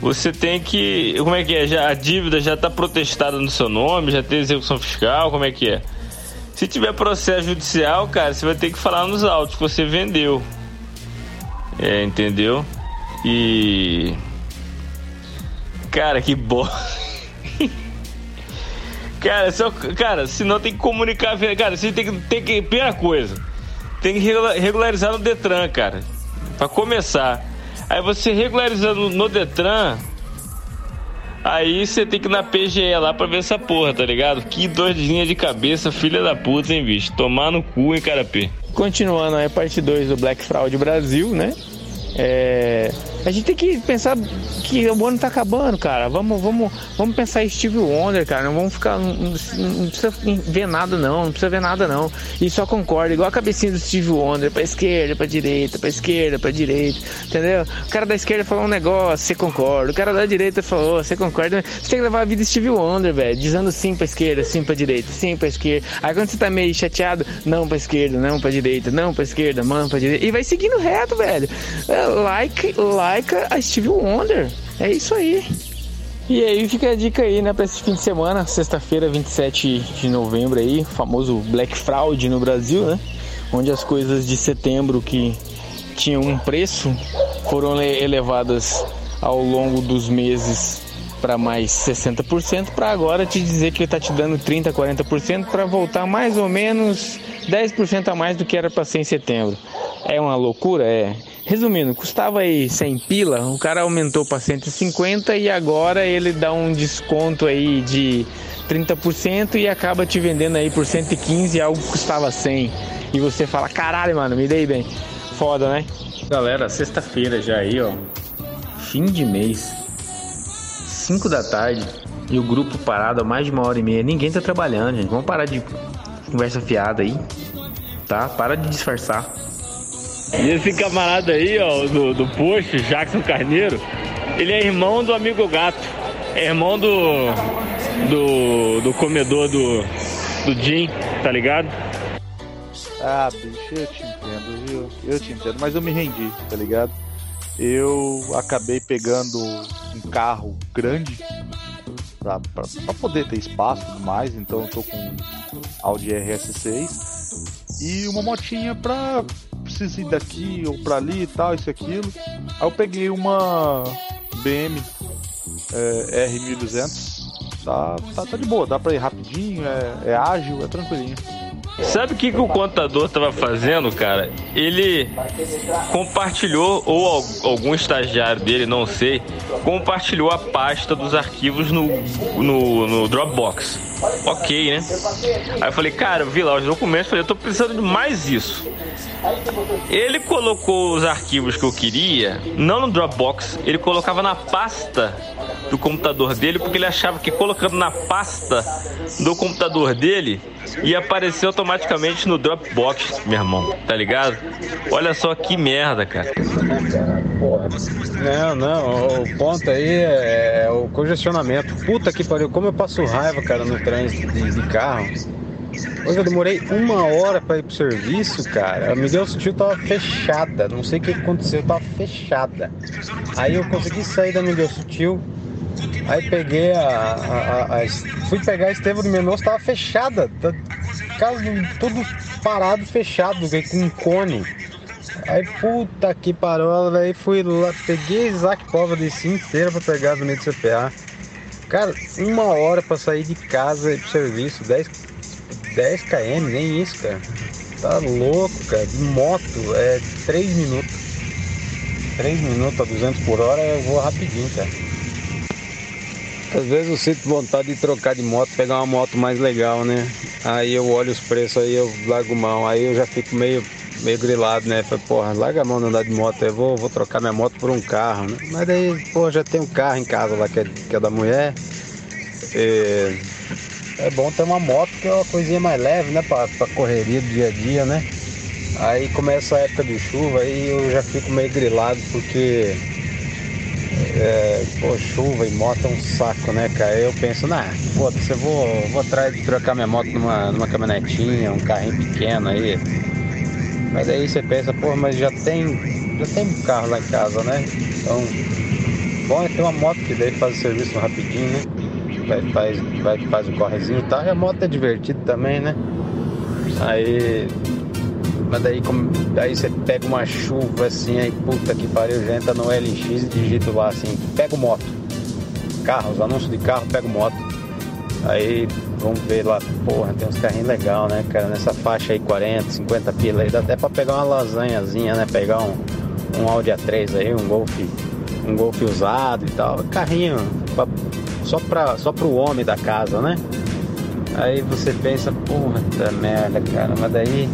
[0.01, 1.15] Você tem que.
[1.19, 1.67] Como é que é?
[1.67, 5.51] Já, a dívida já tá protestada no seu nome, já tem execução fiscal, como é
[5.51, 5.83] que é?
[6.55, 10.43] Se tiver processo judicial, cara, você vai ter que falar nos autos que você vendeu.
[11.79, 12.65] É, entendeu?
[13.25, 14.15] E.
[15.91, 16.98] Cara, que bosta.
[19.21, 21.37] Cara, só, cara, senão tem que comunicar.
[21.57, 22.13] Cara, você tem que.
[22.29, 23.35] Tem que primeira coisa,
[24.01, 26.01] tem que regularizar no Detran, cara.
[26.57, 27.45] Pra começar.
[27.89, 29.99] Aí você regularizando no Detran.
[31.43, 34.43] Aí você tem que ir na PGE lá pra ver essa porra, tá ligado?
[34.43, 37.13] Que dorzinha de cabeça, filha da puta, hein, bicho?
[37.17, 38.51] Tomar no cu, hein, carapê.
[38.75, 41.55] Continuando aí, parte 2 do Black Fraud Brasil, né?
[42.17, 42.93] É,
[43.25, 44.17] a gente tem que pensar
[44.65, 46.09] que o ano tá acabando, cara.
[46.09, 48.45] Vamos, vamos, vamos pensar em Steve Wonder, cara.
[48.45, 48.99] Não vamos ficar.
[48.99, 51.25] Não, não, precisa ver nada, não.
[51.25, 52.11] Não precisa ver nada, não.
[52.41, 56.39] E só concorda, igual a cabecinha do Steve Wonder, pra esquerda, pra direita, pra esquerda,
[56.39, 56.99] pra direita.
[57.25, 57.65] Entendeu?
[57.87, 59.91] O cara da esquerda falou um negócio, você concorda.
[59.91, 61.63] O cara da direita falou, você concorda.
[61.63, 63.37] Você tem que levar a vida Steve Wonder, velho.
[63.37, 65.87] Dizendo sim pra esquerda, sim pra direita, sim pra esquerda.
[66.03, 69.63] Aí quando você tá meio chateado, não pra esquerda, não pra direita, não pra esquerda,
[69.63, 70.25] não pra direita.
[70.25, 71.49] E vai seguindo reto, velho.
[71.89, 72.75] É, like,
[73.09, 74.51] like a Steve Wonder.
[74.79, 75.45] É isso aí.
[76.29, 80.09] E aí fica a dica aí, né, para esse fim de semana, sexta-feira, 27 de
[80.11, 83.01] novembro aí, famoso Black Fraud no Brasil, né?
[83.51, 85.35] Onde as coisas de setembro que
[85.97, 86.95] tinham um preço
[87.49, 88.85] foram elevadas
[89.23, 90.83] ao longo dos meses
[91.19, 95.65] para mais 60% para agora te dizer que ele tá te dando 30, 40% para
[95.65, 97.19] voltar mais ou menos
[97.49, 99.57] 10% a mais do que era para ser em setembro.
[100.09, 101.15] É uma loucura, é.
[101.45, 106.73] Resumindo, custava aí 100 pila, o cara aumentou para 150 e agora ele dá um
[106.73, 108.27] desconto aí de
[108.71, 112.73] 30% e acaba te vendendo aí por 115 algo que custava 100.
[113.13, 114.87] E você fala, caralho, mano, me dei bem.
[115.37, 115.85] Foda, né?
[116.31, 117.93] Galera, sexta-feira já aí, ó.
[118.79, 119.71] Fim de mês.
[120.87, 121.87] 5 da tarde.
[122.31, 124.03] E o grupo parado há mais de uma hora e meia.
[124.03, 125.09] Ninguém tá trabalhando, gente.
[125.09, 125.63] Vamos parar de
[126.31, 127.15] conversa fiada aí.
[128.07, 128.29] Tá?
[128.29, 129.48] Para de disfarçar.
[130.37, 133.81] E esse camarada aí, ó, do, do posto, Jackson Carneiro,
[134.37, 135.79] Ele é irmão do amigo gato.
[136.35, 137.27] É irmão do.
[138.11, 138.81] do.
[138.83, 139.83] do comedor do.
[140.45, 140.89] do Jim,
[141.23, 141.69] tá ligado?
[143.01, 144.91] Ah, bicho, eu te entendo, viu?
[145.05, 146.93] Eu te entendo, mas eu me rendi, tá ligado?
[147.59, 149.39] Eu acabei pegando
[149.95, 151.19] um carro grande
[152.19, 155.17] pra, pra, pra poder ter espaço e tudo mais, então eu tô com
[155.83, 159.25] Audi RS6 e uma motinha pra
[159.69, 162.13] precisar ir daqui ou pra ali e tal, isso e aquilo.
[162.17, 163.85] Aí eu peguei uma
[164.43, 164.83] BM
[165.73, 170.69] é, R1200, tá, tá, tá de boa, dá pra ir rapidinho, é, é ágil, é
[170.69, 171.17] tranquilinho.
[171.83, 174.31] Sabe o que, que o contador estava fazendo, cara?
[174.55, 175.09] Ele
[175.93, 179.23] compartilhou, ou algum estagiário dele, não sei,
[179.65, 181.87] compartilhou a pasta dos arquivos no,
[182.37, 183.79] no, no Dropbox.
[184.27, 184.85] Ok, né?
[185.61, 188.29] Aí eu falei, cara, eu vi lá os documentos, falei, eu tô precisando de mais
[188.29, 188.67] isso.
[189.91, 195.15] Ele colocou os arquivos que eu queria, não no Dropbox, ele colocava na pasta
[195.71, 198.65] do computador dele, porque ele achava que colocando na pasta
[199.21, 200.41] do computador dele
[200.83, 201.68] ia aparecer automaticamente
[202.27, 204.37] no Dropbox, meu irmão, tá ligado?
[204.91, 206.33] Olha só que merda, cara.
[208.23, 211.75] Não, não, o ponto aí é o congestionamento.
[211.85, 215.09] Puta que pariu, como eu passo raiva, cara, no trânsito de, de carro.
[216.07, 218.93] Hoje eu demorei uma hora para ir pro serviço, cara.
[218.93, 220.69] A Miguel Sutil tava fechada.
[220.69, 222.73] Não sei o que aconteceu, tava fechada.
[223.37, 225.21] Aí eu consegui sair da Miguel Sutil.
[226.07, 226.89] Aí peguei a.
[226.89, 227.89] a, a
[228.29, 230.31] fui pegar a Estevam de Menoso, tava fechada.
[230.41, 230.53] Tá,
[231.19, 231.43] casa
[231.79, 232.05] tudo
[232.43, 234.45] parado, fechado, com um cone.
[235.27, 237.15] Aí puta que parou, velho.
[237.15, 240.93] Fui lá, peguei Isaac Pova desci inteira pra pegar a Avenida CPA.
[241.69, 244.89] Cara, uma hora pra sair de casa e pro serviço, 10,
[245.75, 247.21] 10 km, nem isso, cara.
[247.81, 248.87] Tá louco, cara.
[248.87, 251.09] De moto é 3 minutos.
[252.17, 254.69] 3 minutos a 200 por hora eu vou rapidinho, cara.
[256.55, 260.11] Às vezes eu sinto vontade de trocar de moto, pegar uma moto mais legal, né?
[260.43, 263.63] Aí eu olho os preços, aí eu largo mão, aí eu já fico meio,
[264.01, 264.83] meio grilado, né?
[264.83, 267.53] Falei, porra, larga a mão de andar de moto, eu vou, vou trocar minha moto
[267.61, 268.39] por um carro, né?
[268.51, 271.11] Mas daí, porra, já tem um carro em casa lá que é, que é da
[271.11, 271.53] mulher.
[272.55, 273.13] E
[273.99, 276.23] é bom ter uma moto que é uma coisinha mais leve, né?
[276.23, 278.03] Pra, pra correria do dia a dia, né?
[278.77, 282.77] Aí começa a época de chuva, aí eu já fico meio grilado porque
[284.21, 286.99] é, pô, chuva e moto é um saco, né, cara?
[286.99, 287.65] Eu penso, nah,
[287.97, 292.79] foda-se, vou, vou atrás de trocar minha moto numa, numa caminhonetinha, um carrinho pequeno aí.
[293.93, 297.43] Mas aí você pensa, pô, mas já tem, já tem um carro lá em casa,
[297.43, 297.65] né?
[298.01, 298.23] Então,
[299.27, 301.63] bom é ter uma moto que daí faz o serviço rapidinho, né?
[302.27, 304.25] Vai, faz, vai, faz o correzinho e tal.
[304.25, 305.75] E a moto é divertido também, né?
[306.81, 307.49] Aí
[308.51, 312.55] mas daí, como, daí você pega uma chuva assim, aí puta que pariu, já entra
[312.55, 314.85] no LX e digita lá assim, pega moto.
[315.89, 317.35] Carros, anúncio de carro, pega moto.
[318.27, 321.47] Aí vamos ver lá, porra, tem uns carrinhos legal, né, cara?
[321.47, 325.25] Nessa faixa aí, 40, 50 pila aí, dá até pra pegar uma lasanhazinha, né?
[325.33, 325.75] Pegar um,
[326.39, 327.71] um Audi A3 aí, um Golf,
[328.47, 329.83] um Golf usado e tal.
[329.85, 330.37] Carrinho
[330.75, 330.87] pra,
[331.43, 333.37] só, pra, só pro homem da casa, né?
[334.35, 337.49] Aí você pensa, porra, da merda, cara, mas daí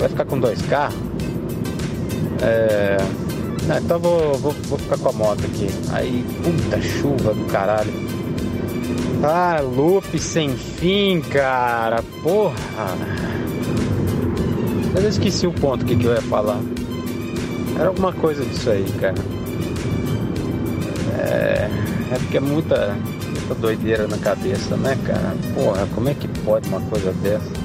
[0.00, 0.98] vai ficar com dois carros?
[2.42, 3.21] É...
[3.66, 5.68] Não, então vou, vou, vou ficar com a moto aqui.
[5.92, 7.92] Aí, puta chuva do caralho.
[9.22, 12.02] Ah, loop sem fim, cara.
[12.22, 12.96] Porra.
[14.92, 16.60] Mas eu esqueci o ponto que, que eu ia falar.
[17.78, 19.14] Era alguma coisa disso aí, cara.
[21.18, 21.70] É,
[22.12, 22.96] é porque é muita,
[23.38, 25.36] muita doideira na cabeça, né, cara?
[25.54, 27.61] Porra, como é que pode uma coisa dessa?